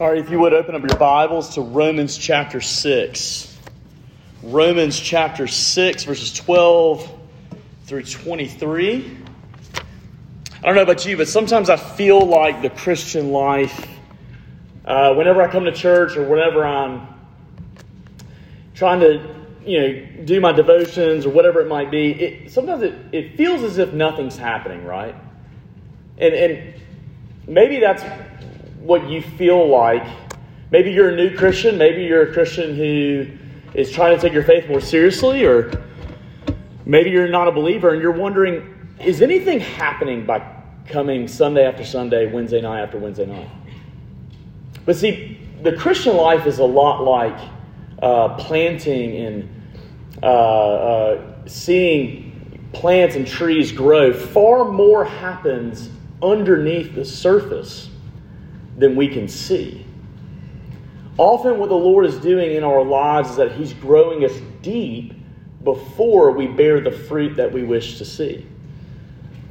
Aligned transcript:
All 0.00 0.08
right, 0.08 0.16
if 0.16 0.30
you 0.30 0.38
would 0.38 0.54
open 0.54 0.74
up 0.74 0.80
your 0.80 0.96
Bibles 0.96 1.56
to 1.56 1.60
Romans 1.60 2.16
chapter 2.16 2.62
6. 2.62 3.58
Romans 4.42 4.98
chapter 4.98 5.46
6, 5.46 6.04
verses 6.04 6.32
12 6.32 7.20
through 7.84 8.04
23. 8.04 9.18
I 9.74 10.62
don't 10.62 10.74
know 10.74 10.80
about 10.80 11.04
you, 11.04 11.18
but 11.18 11.28
sometimes 11.28 11.68
I 11.68 11.76
feel 11.76 12.24
like 12.24 12.62
the 12.62 12.70
Christian 12.70 13.30
life, 13.30 13.86
uh, 14.86 15.12
whenever 15.16 15.42
I 15.42 15.52
come 15.52 15.66
to 15.66 15.72
church 15.72 16.16
or 16.16 16.26
whenever 16.26 16.64
I'm 16.64 17.06
trying 18.74 19.00
to 19.00 19.36
you 19.66 19.80
know, 19.82 20.24
do 20.24 20.40
my 20.40 20.52
devotions 20.52 21.26
or 21.26 21.28
whatever 21.28 21.60
it 21.60 21.68
might 21.68 21.90
be, 21.90 22.12
it, 22.12 22.50
sometimes 22.50 22.84
it, 22.84 22.94
it 23.12 23.36
feels 23.36 23.62
as 23.62 23.76
if 23.76 23.92
nothing's 23.92 24.38
happening, 24.38 24.82
right? 24.82 25.14
And, 26.16 26.34
and 26.34 26.74
maybe 27.46 27.80
that's 27.80 28.02
what 28.80 29.08
you 29.08 29.22
feel 29.22 29.68
like. 29.68 30.06
Maybe 30.70 30.92
you're 30.92 31.10
a 31.10 31.16
new 31.16 31.36
Christian. 31.36 31.78
Maybe 31.78 32.04
you're 32.04 32.30
a 32.30 32.32
Christian 32.32 32.74
who 32.74 33.26
is 33.74 33.90
trying 33.90 34.16
to 34.16 34.20
take 34.20 34.32
your 34.32 34.42
faith 34.42 34.68
more 34.68 34.80
seriously, 34.80 35.44
or 35.44 35.84
maybe 36.84 37.10
you're 37.10 37.28
not 37.28 37.48
a 37.48 37.52
believer 37.52 37.90
and 37.90 38.00
you're 38.00 38.10
wondering, 38.10 38.74
is 38.98 39.22
anything 39.22 39.60
happening 39.60 40.26
by 40.26 40.44
coming 40.86 41.28
Sunday 41.28 41.64
after 41.64 41.84
Sunday, 41.84 42.32
Wednesday 42.32 42.60
night 42.60 42.82
after 42.82 42.98
Wednesday 42.98 43.26
night? 43.26 43.48
But 44.84 44.96
see, 44.96 45.38
the 45.62 45.76
Christian 45.76 46.16
life 46.16 46.46
is 46.46 46.58
a 46.58 46.64
lot 46.64 47.04
like 47.04 47.38
uh, 48.02 48.36
planting 48.36 49.16
and 49.16 49.62
uh, 50.22 50.26
uh, 50.26 51.46
seeing 51.46 52.68
plants 52.72 53.14
and 53.14 53.26
trees 53.26 53.72
grow. 53.72 54.12
Far 54.12 54.70
more 54.70 55.04
happens 55.04 55.90
underneath 56.22 56.94
the 56.94 57.04
surface 57.04 57.89
than 58.80 58.96
we 58.96 59.08
can 59.08 59.28
see. 59.28 59.86
Often, 61.18 61.58
what 61.58 61.68
the 61.68 61.74
Lord 61.74 62.06
is 62.06 62.16
doing 62.18 62.52
in 62.52 62.64
our 62.64 62.82
lives 62.82 63.30
is 63.30 63.36
that 63.36 63.52
He's 63.52 63.74
growing 63.74 64.24
us 64.24 64.32
deep 64.62 65.12
before 65.62 66.32
we 66.32 66.46
bear 66.46 66.80
the 66.80 66.90
fruit 66.90 67.36
that 67.36 67.52
we 67.52 67.62
wish 67.62 67.98
to 67.98 68.04
see. 68.04 68.46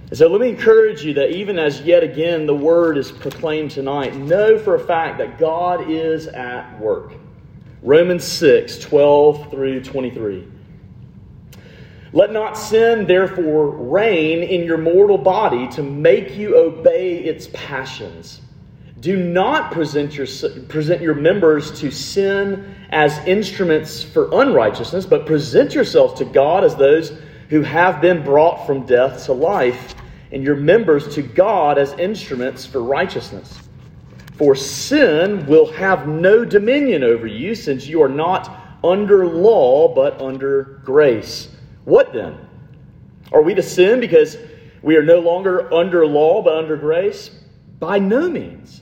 And 0.09 0.18
so, 0.18 0.28
let 0.28 0.42
me 0.42 0.50
encourage 0.50 1.03
you 1.03 1.14
that 1.14 1.30
even 1.30 1.59
as 1.59 1.81
yet 1.81 2.03
again 2.03 2.48
the 2.48 2.56
word 2.56 2.98
is 2.98 3.12
proclaimed 3.12 3.72
tonight, 3.72 4.16
know 4.16 4.58
for 4.58 4.76
a 4.76 4.80
fact 4.80 5.20
that 5.20 5.38
God 5.38 5.92
is 5.92 6.25
at 6.28 6.80
work. 6.80 7.14
Romans 7.84 8.23
6 8.23 8.80
12 8.80 9.52
through 9.52 9.84
23. 9.84 10.48
Let 12.12 12.34
not 12.34 12.58
sin, 12.58 13.06
therefore, 13.06 13.70
reign 13.70 14.42
in 14.42 14.64
your 14.64 14.80
mortal 14.80 15.20
body 15.20 15.68
to 15.70 15.84
make 15.84 16.36
you 16.36 16.58
obey 16.58 17.20
its 17.20 17.48
passions. 17.53 18.42
Do 19.00 19.16
not 19.16 19.72
present 19.72 20.16
your, 20.16 20.28
present 20.67 21.02
your 21.02 21.16
members 21.16 21.80
to 21.80 21.89
sin 21.89 22.75
as 22.89 23.17
instruments 23.19 24.03
for 24.03 24.30
unrighteousness, 24.31 25.06
but 25.06 25.25
present 25.25 25.73
yourselves 25.73 26.19
to 26.19 26.25
God 26.25 26.64
as 26.64 26.75
those 26.75 27.14
who 27.50 27.61
have 27.61 28.02
been 28.02 28.23
brought 28.23 28.66
from 28.66 28.86
death 28.86 29.25
to 29.25 29.33
life, 29.33 29.95
and 30.31 30.44
your 30.44 30.56
members 30.56 31.16
to 31.16 31.22
God 31.22 31.78
as 31.78 31.94
instruments 31.94 32.66
for 32.66 32.83
righteousness. 32.83 33.59
For 34.38 34.56
sin 34.56 35.45
will 35.47 35.72
have 35.73 36.08
no 36.08 36.45
dominion 36.45 37.03
over 37.03 37.25
you, 37.25 37.56
since 37.56 37.88
you 37.88 38.02
are 38.03 38.09
not 38.09 38.56
under 38.84 39.25
law, 39.25 39.94
but 39.94 40.22
under 40.22 40.81
grace. 40.84 41.50
What 41.86 42.13
then? 42.13 42.38
Are 43.31 43.41
we 43.41 43.53
to 43.56 43.63
sin 43.63 44.00
because 44.00 44.38
we 44.81 44.95
are 44.95 45.03
no 45.03 45.19
longer 45.19 45.73
under 45.73 46.06
law, 46.06 46.41
but 46.41 46.58
under 46.58 46.78
grace? 46.78 47.31
By 47.80 48.00
no 48.00 48.30
means. 48.30 48.81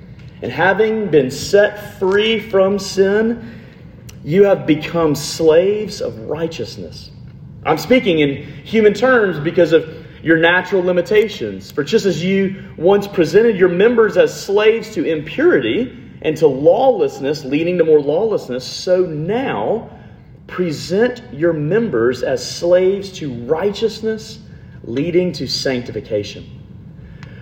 And 0.41 0.51
having 0.51 1.09
been 1.09 1.29
set 1.29 1.99
free 1.99 2.39
from 2.39 2.79
sin, 2.79 3.61
you 4.23 4.43
have 4.45 4.65
become 4.65 5.15
slaves 5.15 6.01
of 6.01 6.17
righteousness. 6.21 7.11
I'm 7.63 7.77
speaking 7.77 8.19
in 8.19 8.43
human 8.63 8.93
terms 8.93 9.39
because 9.39 9.71
of 9.71 10.01
your 10.23 10.37
natural 10.37 10.83
limitations. 10.83 11.71
For 11.71 11.83
just 11.83 12.05
as 12.05 12.23
you 12.23 12.73
once 12.77 13.07
presented 13.07 13.57
your 13.57 13.69
members 13.69 14.17
as 14.17 14.45
slaves 14.45 14.93
to 14.95 15.03
impurity 15.03 15.97
and 16.21 16.37
to 16.37 16.47
lawlessness, 16.47 17.43
leading 17.43 17.77
to 17.79 17.83
more 17.83 17.99
lawlessness, 17.99 18.65
so 18.65 19.05
now 19.05 19.89
present 20.47 21.21
your 21.33 21.53
members 21.53 22.23
as 22.23 22.47
slaves 22.47 23.11
to 23.13 23.33
righteousness, 23.45 24.39
leading 24.83 25.31
to 25.33 25.47
sanctification. 25.47 26.60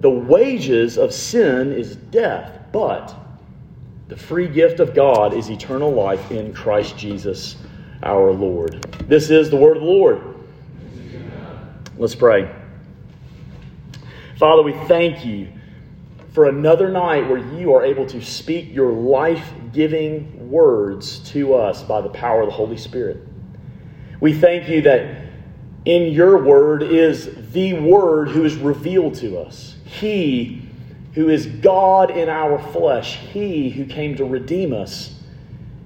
the 0.00 0.10
wages 0.10 0.98
of 0.98 1.12
sin 1.12 1.72
is 1.72 1.96
death, 1.96 2.66
but 2.72 3.14
the 4.08 4.16
free 4.16 4.48
gift 4.48 4.80
of 4.80 4.94
God 4.94 5.34
is 5.34 5.50
eternal 5.50 5.92
life 5.92 6.30
in 6.30 6.52
Christ 6.52 6.96
Jesus 6.96 7.56
our 8.02 8.30
Lord. 8.30 8.82
This 9.08 9.30
is 9.30 9.50
the 9.50 9.56
word 9.56 9.78
of 9.78 9.82
the 9.82 9.88
Lord. 9.88 10.22
Let's 11.96 12.14
pray. 12.14 12.54
Father, 14.38 14.62
we 14.62 14.74
thank 14.86 15.24
you 15.24 15.48
for 16.34 16.44
another 16.44 16.90
night 16.90 17.26
where 17.26 17.38
you 17.38 17.72
are 17.72 17.82
able 17.82 18.04
to 18.04 18.22
speak 18.22 18.74
your 18.74 18.92
life 18.92 19.50
giving 19.72 20.50
words 20.50 21.20
to 21.30 21.54
us 21.54 21.82
by 21.82 22.02
the 22.02 22.10
power 22.10 22.42
of 22.42 22.48
the 22.48 22.54
Holy 22.54 22.76
Spirit. 22.76 23.26
We 24.20 24.34
thank 24.34 24.68
you 24.68 24.82
that 24.82 25.24
in 25.86 26.12
your 26.12 26.44
word 26.44 26.82
is 26.82 27.52
the 27.52 27.74
word 27.74 28.28
who 28.28 28.44
is 28.44 28.56
revealed 28.56 29.14
to 29.16 29.38
us. 29.38 29.75
He 29.86 30.62
who 31.14 31.30
is 31.30 31.46
God 31.46 32.10
in 32.10 32.28
our 32.28 32.58
flesh, 32.72 33.16
He 33.16 33.70
who 33.70 33.86
came 33.86 34.16
to 34.16 34.24
redeem 34.24 34.74
us. 34.74 35.14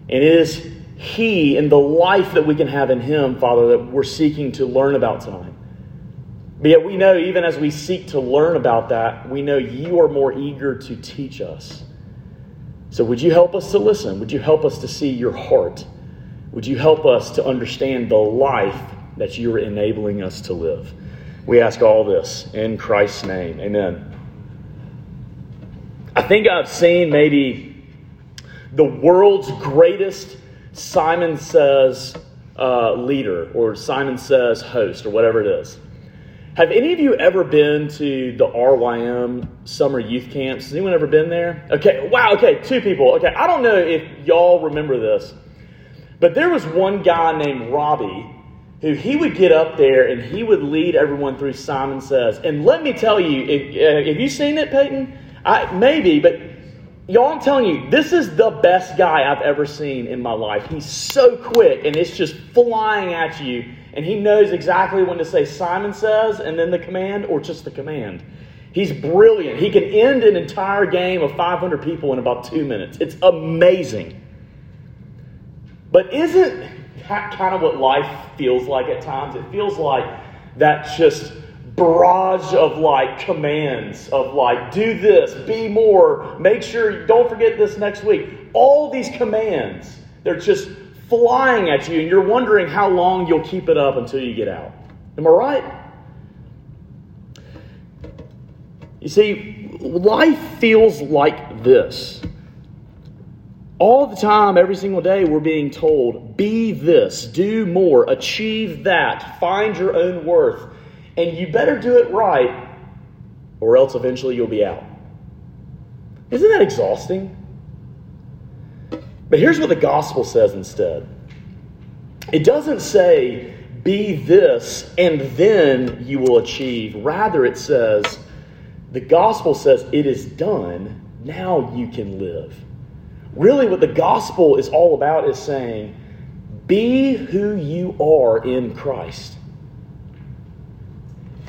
And 0.09 0.25
it 0.25 0.35
is 0.35 0.67
He 0.97 1.57
and 1.57 1.71
the 1.71 1.79
life 1.79 2.33
that 2.33 2.45
we 2.45 2.57
can 2.57 2.67
have 2.67 2.91
in 2.91 3.01
Him, 3.01 3.39
Father, 3.39 3.69
that 3.69 3.79
we're 3.79 4.03
seeking 4.03 4.51
to 4.53 4.67
learn 4.67 4.97
about 4.97 5.21
tonight. 5.21 5.53
But 6.61 6.71
yet 6.71 6.85
we 6.85 6.97
know, 6.97 7.17
even 7.17 7.45
as 7.45 7.57
we 7.57 7.71
seek 7.71 8.09
to 8.09 8.21
learn 8.21 8.57
about 8.57 8.89
that, 8.89 9.31
we 9.31 9.41
know 9.41 9.57
you 9.57 10.01
are 10.01 10.09
more 10.09 10.33
eager 10.33 10.77
to 10.77 10.97
teach 10.97 11.41
us. 11.41 11.85
So 12.91 13.05
would 13.05 13.23
you 13.23 13.31
help 13.31 13.55
us 13.55 13.71
to 13.71 13.79
listen? 13.79 14.19
Would 14.19 14.33
you 14.33 14.41
help 14.41 14.65
us 14.65 14.79
to 14.79 14.89
see 14.89 15.11
your 15.11 15.33
heart? 15.33 15.87
Would 16.53 16.67
you 16.67 16.77
help 16.77 17.07
us 17.07 17.31
to 17.33 17.47
understand 17.47 18.11
the 18.11 18.17
life 18.17 18.79
that 19.17 19.39
you 19.39 19.55
are 19.55 19.59
enabling 19.59 20.23
us 20.23 20.41
to 20.43 20.53
live? 20.53 20.93
We 21.47 21.61
ask 21.61 21.83
all 21.83 22.05
this 22.05 22.53
in 22.55 22.77
Christ's 22.77 23.25
name. 23.25 23.61
Amen. 23.61 24.07
I 26.15 26.23
think 26.23 26.49
I've 26.49 26.69
seen 26.69 27.11
maybe 27.11 27.85
the 28.73 28.85
world's 28.85 29.51
greatest 29.63 30.37
Simon 30.73 31.37
Says 31.37 32.15
uh, 32.59 32.95
leader 32.95 33.51
or 33.53 33.75
Simon 33.75 34.19
Says 34.19 34.61
host 34.61 35.07
or 35.07 35.11
whatever 35.11 35.41
it 35.41 35.47
is. 35.47 35.79
Have 36.57 36.73
any 36.73 36.93
of 36.93 36.99
you 36.99 37.15
ever 37.15 37.45
been 37.45 37.89
to 37.89 38.37
the 38.37 38.47
RYM 38.47 39.49
summer 39.65 40.01
youth 40.01 40.31
camps? 40.31 40.65
Has 40.65 40.75
anyone 40.75 40.93
ever 40.93 41.07
been 41.07 41.31
there? 41.31 41.67
Okay, 41.71 42.09
wow, 42.11 42.35
okay, 42.35 42.61
two 42.63 42.81
people. 42.81 43.15
Okay, 43.15 43.29
I 43.29 43.47
don't 43.47 43.63
know 43.63 43.77
if 43.77 44.03
y'all 44.27 44.61
remember 44.61 44.99
this, 44.99 45.33
but 46.19 46.35
there 46.35 46.51
was 46.51 46.67
one 46.67 47.03
guy 47.03 47.37
named 47.39 47.73
Robbie 47.73 48.40
who 48.81 48.95
he 48.95 49.17
would 49.17 49.35
get 49.35 49.53
up 49.53 49.77
there 49.77 50.09
and 50.09 50.23
he 50.23 50.43
would 50.43 50.63
lead 50.63 50.97
everyone 50.97 51.37
through 51.37 51.53
Simon 51.53 52.01
Says. 52.01 52.39
And 52.39 52.65
let 52.65 52.83
me 52.83 52.93
tell 52.93 53.21
you, 53.21 53.43
if, 53.43 53.77
uh, 53.77 54.09
have 54.09 54.21
you 54.21 54.29
seen 54.29 54.57
it, 54.59 54.71
Peyton? 54.71 55.17
I, 55.45 55.71
maybe, 55.73 56.21
but 56.21 56.41
Y'all, 57.11 57.33
I'm 57.33 57.41
telling 57.41 57.67
you, 57.67 57.91
this 57.91 58.13
is 58.13 58.37
the 58.37 58.51
best 58.51 58.97
guy 58.97 59.29
I've 59.29 59.43
ever 59.43 59.67
seen 59.67 60.07
in 60.07 60.23
my 60.23 60.31
life. 60.31 60.65
He's 60.69 60.87
so 60.87 61.37
quick 61.37 61.85
and 61.85 61.97
it's 61.97 62.17
just 62.17 62.37
flying 62.55 63.15
at 63.15 63.41
you. 63.41 63.69
And 63.95 64.05
he 64.05 64.21
knows 64.21 64.53
exactly 64.53 65.03
when 65.03 65.19
to 65.19 65.25
say 65.25 65.45
Simon 65.45 65.93
says 65.93 66.39
and 66.39 66.57
then 66.57 66.71
the 66.71 66.79
command 66.79 67.27
or 67.27 67.41
just 67.41 67.65
the 67.65 67.73
command. 67.73 68.23
He's 68.73 68.93
brilliant. 68.93 69.59
He 69.59 69.73
can 69.73 69.83
end 69.83 70.23
an 70.23 70.37
entire 70.37 70.87
game 70.87 71.21
of 71.23 71.35
500 71.37 71.83
people 71.83 72.13
in 72.13 72.21
about 72.21 72.45
two 72.45 72.65
minutes. 72.65 72.99
It's 73.01 73.17
amazing. 73.23 74.23
But 75.91 76.15
isn't 76.15 76.80
kind 77.11 77.55
of 77.55 77.61
what 77.61 77.77
life 77.79 78.09
feels 78.37 78.67
like 78.67 78.87
at 78.87 79.03
times? 79.03 79.35
It 79.35 79.45
feels 79.51 79.79
like 79.79 80.05
that 80.57 80.97
just 80.97 81.33
barrage 81.77 82.55
of 82.55 82.79
like 82.79 83.19
commands 83.21 84.09
of 84.11 84.35
like 84.35 84.73
do 84.73 84.99
this 84.99 85.33
be 85.47 85.69
more 85.69 86.39
make 86.39 86.63
sure 86.63 87.07
don't 87.07 87.29
forget 87.29 87.57
this 87.57 87.79
next 87.79 88.05
week. 88.05 88.29
All 88.53 88.91
these 88.91 89.09
commands 89.11 89.99
they're 90.23 90.39
just 90.39 90.69
flying 91.09 91.71
at 91.71 91.89
you 91.89 92.01
and 92.01 92.09
you're 92.09 92.27
wondering 92.27 92.69
how 92.69 92.89
long 92.89 93.27
you'll 93.27 93.45
keep 93.45 93.69
it 93.69 93.77
up 93.77 93.97
until 93.97 94.21
you 94.21 94.35
get 94.35 94.49
out. 94.49 94.73
Am 95.17 95.27
i 95.27 95.31
right? 95.31 95.65
You 99.01 99.09
see 99.09 99.77
life 99.81 100.39
feels 100.59 101.01
like 101.01 101.63
this 101.63 102.21
all 103.81 104.07
the 104.07 104.15
time 104.15 104.57
every 104.57 104.77
single 104.77 105.01
day 105.01 105.25
we're 105.25 105.41
being 105.41 105.71
told 105.71 106.37
be 106.37 106.71
this 106.71 107.25
do 107.27 107.67
more 107.67 108.05
achieve 108.09 108.85
that 108.85 109.41
find 109.41 109.77
your 109.77 109.97
own 109.97 110.25
worth 110.25 110.71
and 111.17 111.37
you 111.37 111.49
better 111.49 111.79
do 111.79 111.99
it 111.99 112.11
right, 112.11 112.69
or 113.61 113.77
else 113.77 113.95
eventually 113.95 114.37
you'll 114.37 114.47
be 114.47 114.65
out. 114.65 114.83
Isn't 116.31 116.49
that 116.51 116.63
exhausting? 116.63 117.37
But 119.29 119.39
here's 119.39 119.59
what 119.59 119.69
the 119.69 119.77
gospel 119.77 120.25
says 120.25 120.55
instead 120.55 121.09
it 122.33 122.45
doesn't 122.45 122.81
say, 122.81 123.57
be 123.83 124.15
this, 124.15 124.93
and 124.99 125.21
then 125.37 126.05
you 126.07 126.19
will 126.19 126.39
achieve. 126.39 126.95
Rather, 126.97 127.45
it 127.45 127.57
says, 127.57 128.19
the 128.93 129.01
gospel 129.01 129.55
says, 129.55 129.85
it 129.91 130.07
is 130.07 130.27
done, 130.27 131.01
now 131.25 131.75
you 131.75 131.89
can 131.89 132.19
live. 132.19 132.55
Really, 133.35 133.69
what 133.69 133.81
the 133.81 133.87
gospel 133.87 134.57
is 134.57 134.69
all 134.69 134.95
about 134.95 135.29
is 135.29 135.39
saying, 135.39 135.95
be 136.67 137.15
who 137.17 137.57
you 137.57 137.97
are 138.01 138.45
in 138.45 138.75
Christ. 138.75 139.37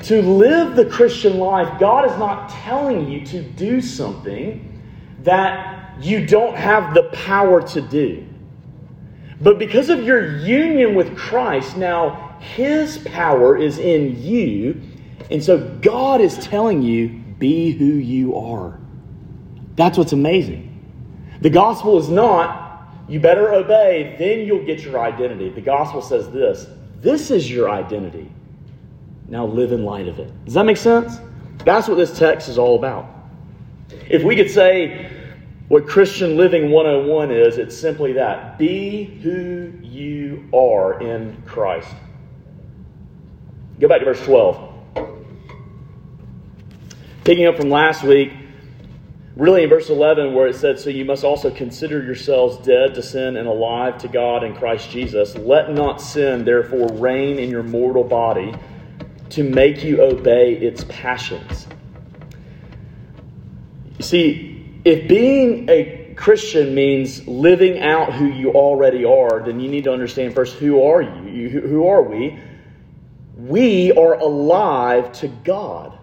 To 0.04 0.20
live 0.20 0.74
the 0.74 0.86
Christian 0.86 1.38
life, 1.38 1.78
God 1.78 2.10
is 2.10 2.18
not 2.18 2.48
telling 2.48 3.08
you 3.08 3.24
to 3.26 3.42
do 3.42 3.80
something 3.80 4.82
that 5.22 5.94
you 6.00 6.26
don't 6.26 6.56
have 6.56 6.94
the 6.94 7.04
power 7.12 7.62
to 7.68 7.80
do. 7.80 8.26
But 9.40 9.58
because 9.58 9.90
of 9.90 10.02
your 10.02 10.38
union 10.38 10.94
with 10.94 11.16
Christ, 11.16 11.76
now 11.76 12.36
His 12.40 12.98
power 12.98 13.56
is 13.56 13.78
in 13.78 14.20
you. 14.20 14.80
And 15.30 15.42
so 15.42 15.78
God 15.80 16.20
is 16.20 16.36
telling 16.38 16.82
you, 16.82 17.08
be 17.38 17.70
who 17.72 17.84
you 17.84 18.36
are. 18.36 18.78
That's 19.76 19.98
what's 19.98 20.12
amazing. 20.12 20.71
The 21.42 21.50
gospel 21.50 21.98
is 21.98 22.08
not, 22.08 22.86
you 23.08 23.18
better 23.18 23.52
obey, 23.52 24.14
then 24.16 24.46
you'll 24.46 24.64
get 24.64 24.82
your 24.82 25.00
identity. 25.00 25.48
The 25.48 25.60
gospel 25.60 26.00
says 26.00 26.30
this 26.30 26.68
this 27.00 27.32
is 27.32 27.50
your 27.50 27.68
identity. 27.68 28.30
Now 29.26 29.44
live 29.44 29.72
in 29.72 29.84
light 29.84 30.06
of 30.06 30.20
it. 30.20 30.32
Does 30.44 30.54
that 30.54 30.64
make 30.64 30.76
sense? 30.76 31.18
That's 31.64 31.88
what 31.88 31.96
this 31.96 32.16
text 32.16 32.48
is 32.48 32.58
all 32.58 32.78
about. 32.78 33.08
If 34.08 34.22
we 34.22 34.36
could 34.36 34.50
say 34.50 35.10
what 35.66 35.88
Christian 35.88 36.36
Living 36.36 36.70
101 36.70 37.32
is, 37.32 37.58
it's 37.58 37.76
simply 37.76 38.12
that 38.12 38.56
be 38.56 39.04
who 39.22 39.72
you 39.82 40.48
are 40.54 41.02
in 41.02 41.42
Christ. 41.44 41.92
Go 43.80 43.88
back 43.88 43.98
to 43.98 44.04
verse 44.04 44.24
12. 44.24 44.68
Picking 47.24 47.46
up 47.46 47.56
from 47.56 47.68
last 47.68 48.04
week, 48.04 48.32
really 49.36 49.64
in 49.64 49.68
verse 49.68 49.88
11, 49.88 50.34
where 50.34 50.46
it 50.46 50.56
said, 50.56 50.78
So 50.78 50.90
you 50.90 51.04
must 51.04 51.24
also 51.24 51.50
consider 51.50 52.02
yourselves 52.02 52.58
dead 52.66 52.94
to 52.94 53.02
sin 53.02 53.36
and 53.36 53.48
alive 53.48 53.98
to 53.98 54.08
God 54.08 54.44
in 54.44 54.54
Christ 54.54 54.90
Jesus. 54.90 55.36
Let 55.36 55.72
not 55.72 56.00
sin, 56.00 56.44
therefore, 56.44 56.88
reign 56.92 57.38
in 57.38 57.50
your 57.50 57.62
mortal 57.62 58.04
body 58.04 58.54
to 59.30 59.42
make 59.42 59.82
you 59.82 60.02
obey 60.02 60.54
its 60.54 60.84
passions. 60.88 61.66
You 63.98 64.04
see, 64.04 64.80
if 64.84 65.08
being 65.08 65.68
a 65.70 66.14
Christian 66.16 66.74
means 66.74 67.26
living 67.26 67.80
out 67.80 68.12
who 68.12 68.26
you 68.26 68.50
already 68.52 69.04
are, 69.04 69.42
then 69.42 69.60
you 69.60 69.70
need 69.70 69.84
to 69.84 69.92
understand 69.92 70.34
first 70.34 70.56
who 70.56 70.82
are 70.82 71.00
you? 71.00 71.30
you 71.30 71.48
who 71.60 71.86
are 71.86 72.02
we? 72.02 72.38
We 73.36 73.92
are 73.92 74.14
alive 74.14 75.12
to 75.14 75.28
God. 75.28 75.98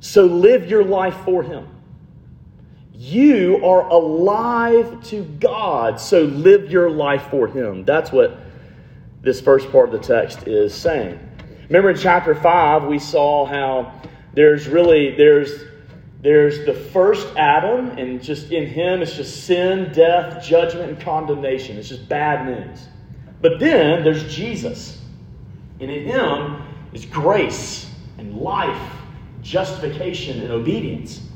So 0.00 0.24
live 0.24 0.70
your 0.70 0.84
life 0.84 1.16
for 1.24 1.42
Him. 1.42 1.66
You 3.02 3.64
are 3.64 3.88
alive 3.88 5.02
to 5.04 5.24
God, 5.24 5.98
so 5.98 6.24
live 6.24 6.70
your 6.70 6.90
life 6.90 7.28
for 7.30 7.48
Him. 7.48 7.86
That's 7.86 8.12
what 8.12 8.38
this 9.22 9.40
first 9.40 9.72
part 9.72 9.88
of 9.88 9.98
the 9.98 10.06
text 10.06 10.46
is 10.46 10.74
saying. 10.74 11.18
Remember 11.68 11.88
in 11.88 11.96
chapter 11.96 12.34
5, 12.34 12.84
we 12.84 12.98
saw 12.98 13.46
how 13.46 14.02
there's 14.34 14.68
really, 14.68 15.16
there's, 15.16 15.64
there's 16.20 16.66
the 16.66 16.74
first 16.74 17.26
Adam, 17.38 17.88
and 17.96 18.22
just 18.22 18.52
in 18.52 18.66
him, 18.66 19.00
it's 19.00 19.16
just 19.16 19.46
sin, 19.46 19.90
death, 19.94 20.44
judgment, 20.44 20.90
and 20.90 21.00
condemnation. 21.00 21.78
It's 21.78 21.88
just 21.88 22.06
bad 22.06 22.44
news. 22.44 22.86
But 23.40 23.60
then 23.60 24.04
there's 24.04 24.30
Jesus. 24.30 25.00
And 25.80 25.90
in 25.90 26.04
him 26.04 26.62
is 26.92 27.06
grace 27.06 27.90
and 28.18 28.36
life, 28.36 28.92
justification, 29.40 30.42
and 30.42 30.50
obedience. 30.52 31.29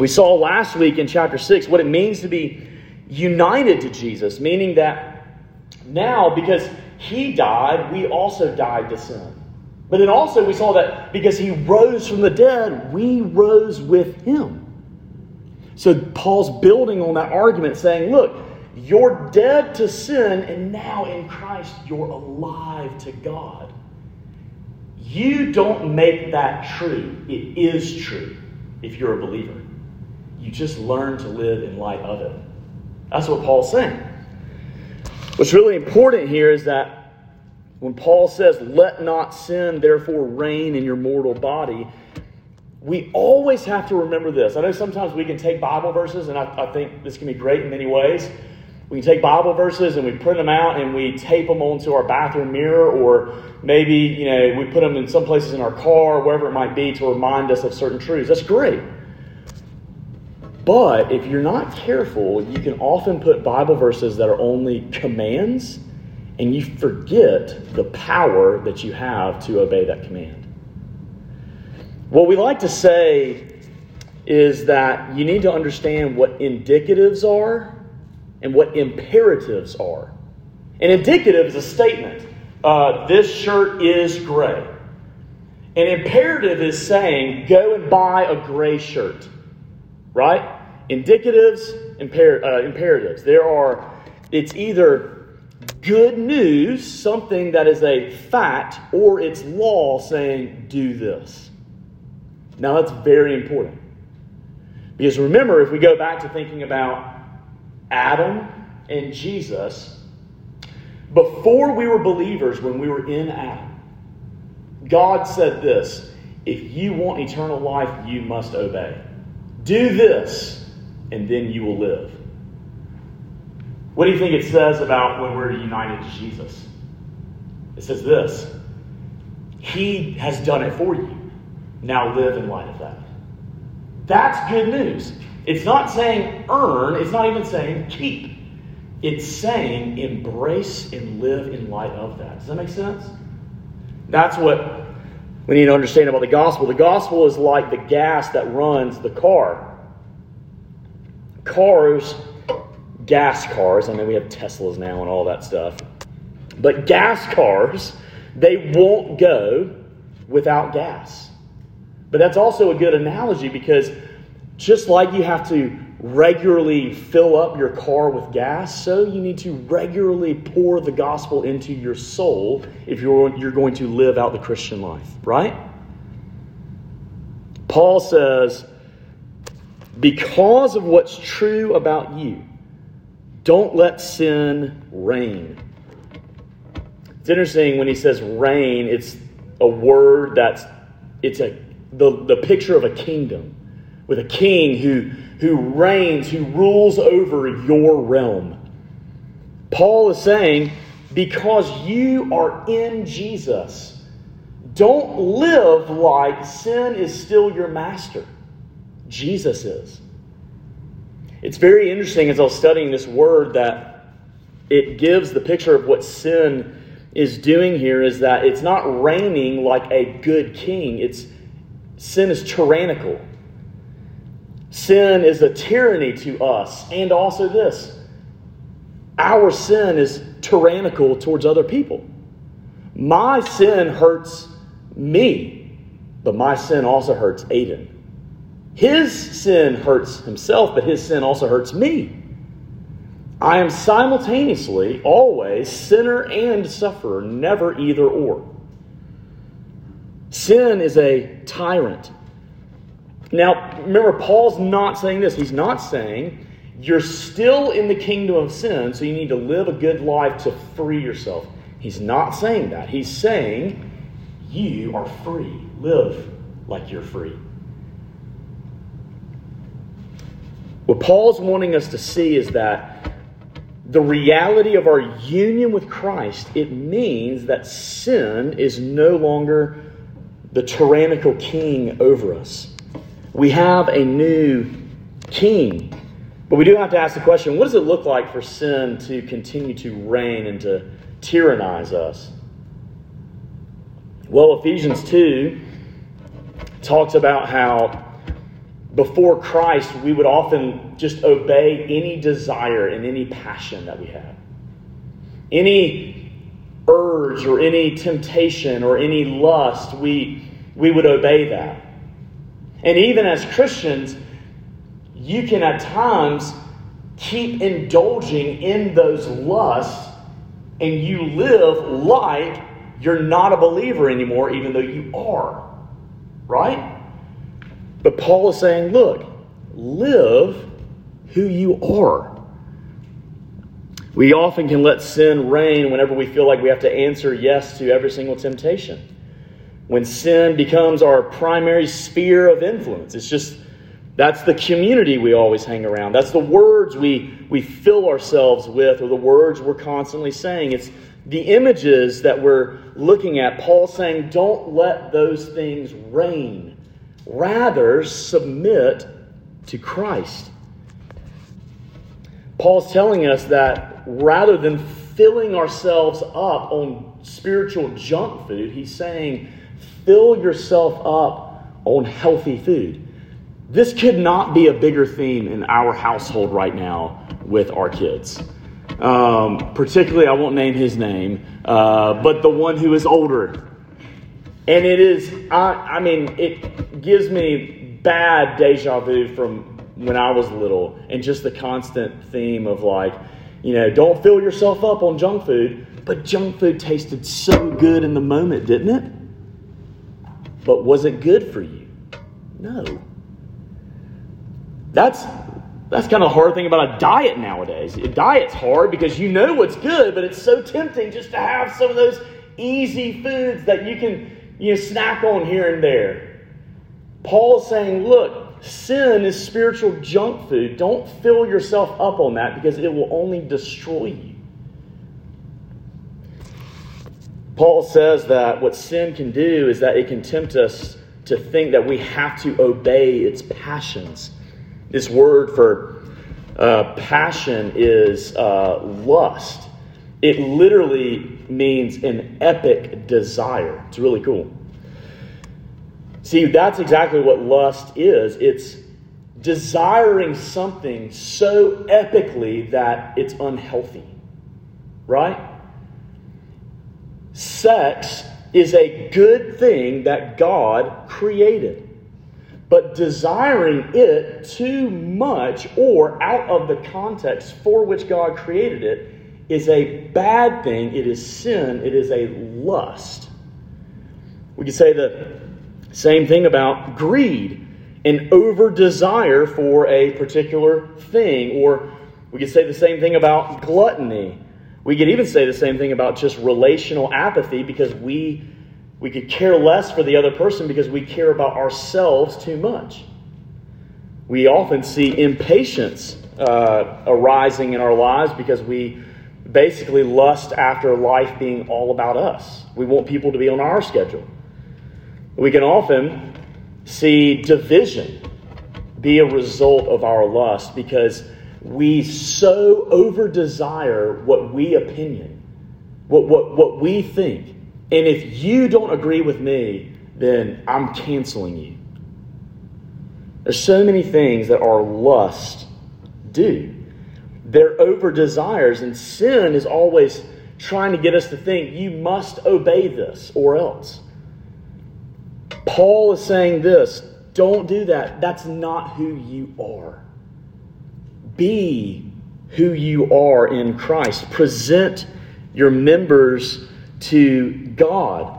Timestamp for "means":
1.86-2.20, 276.72-277.46, 441.50-442.02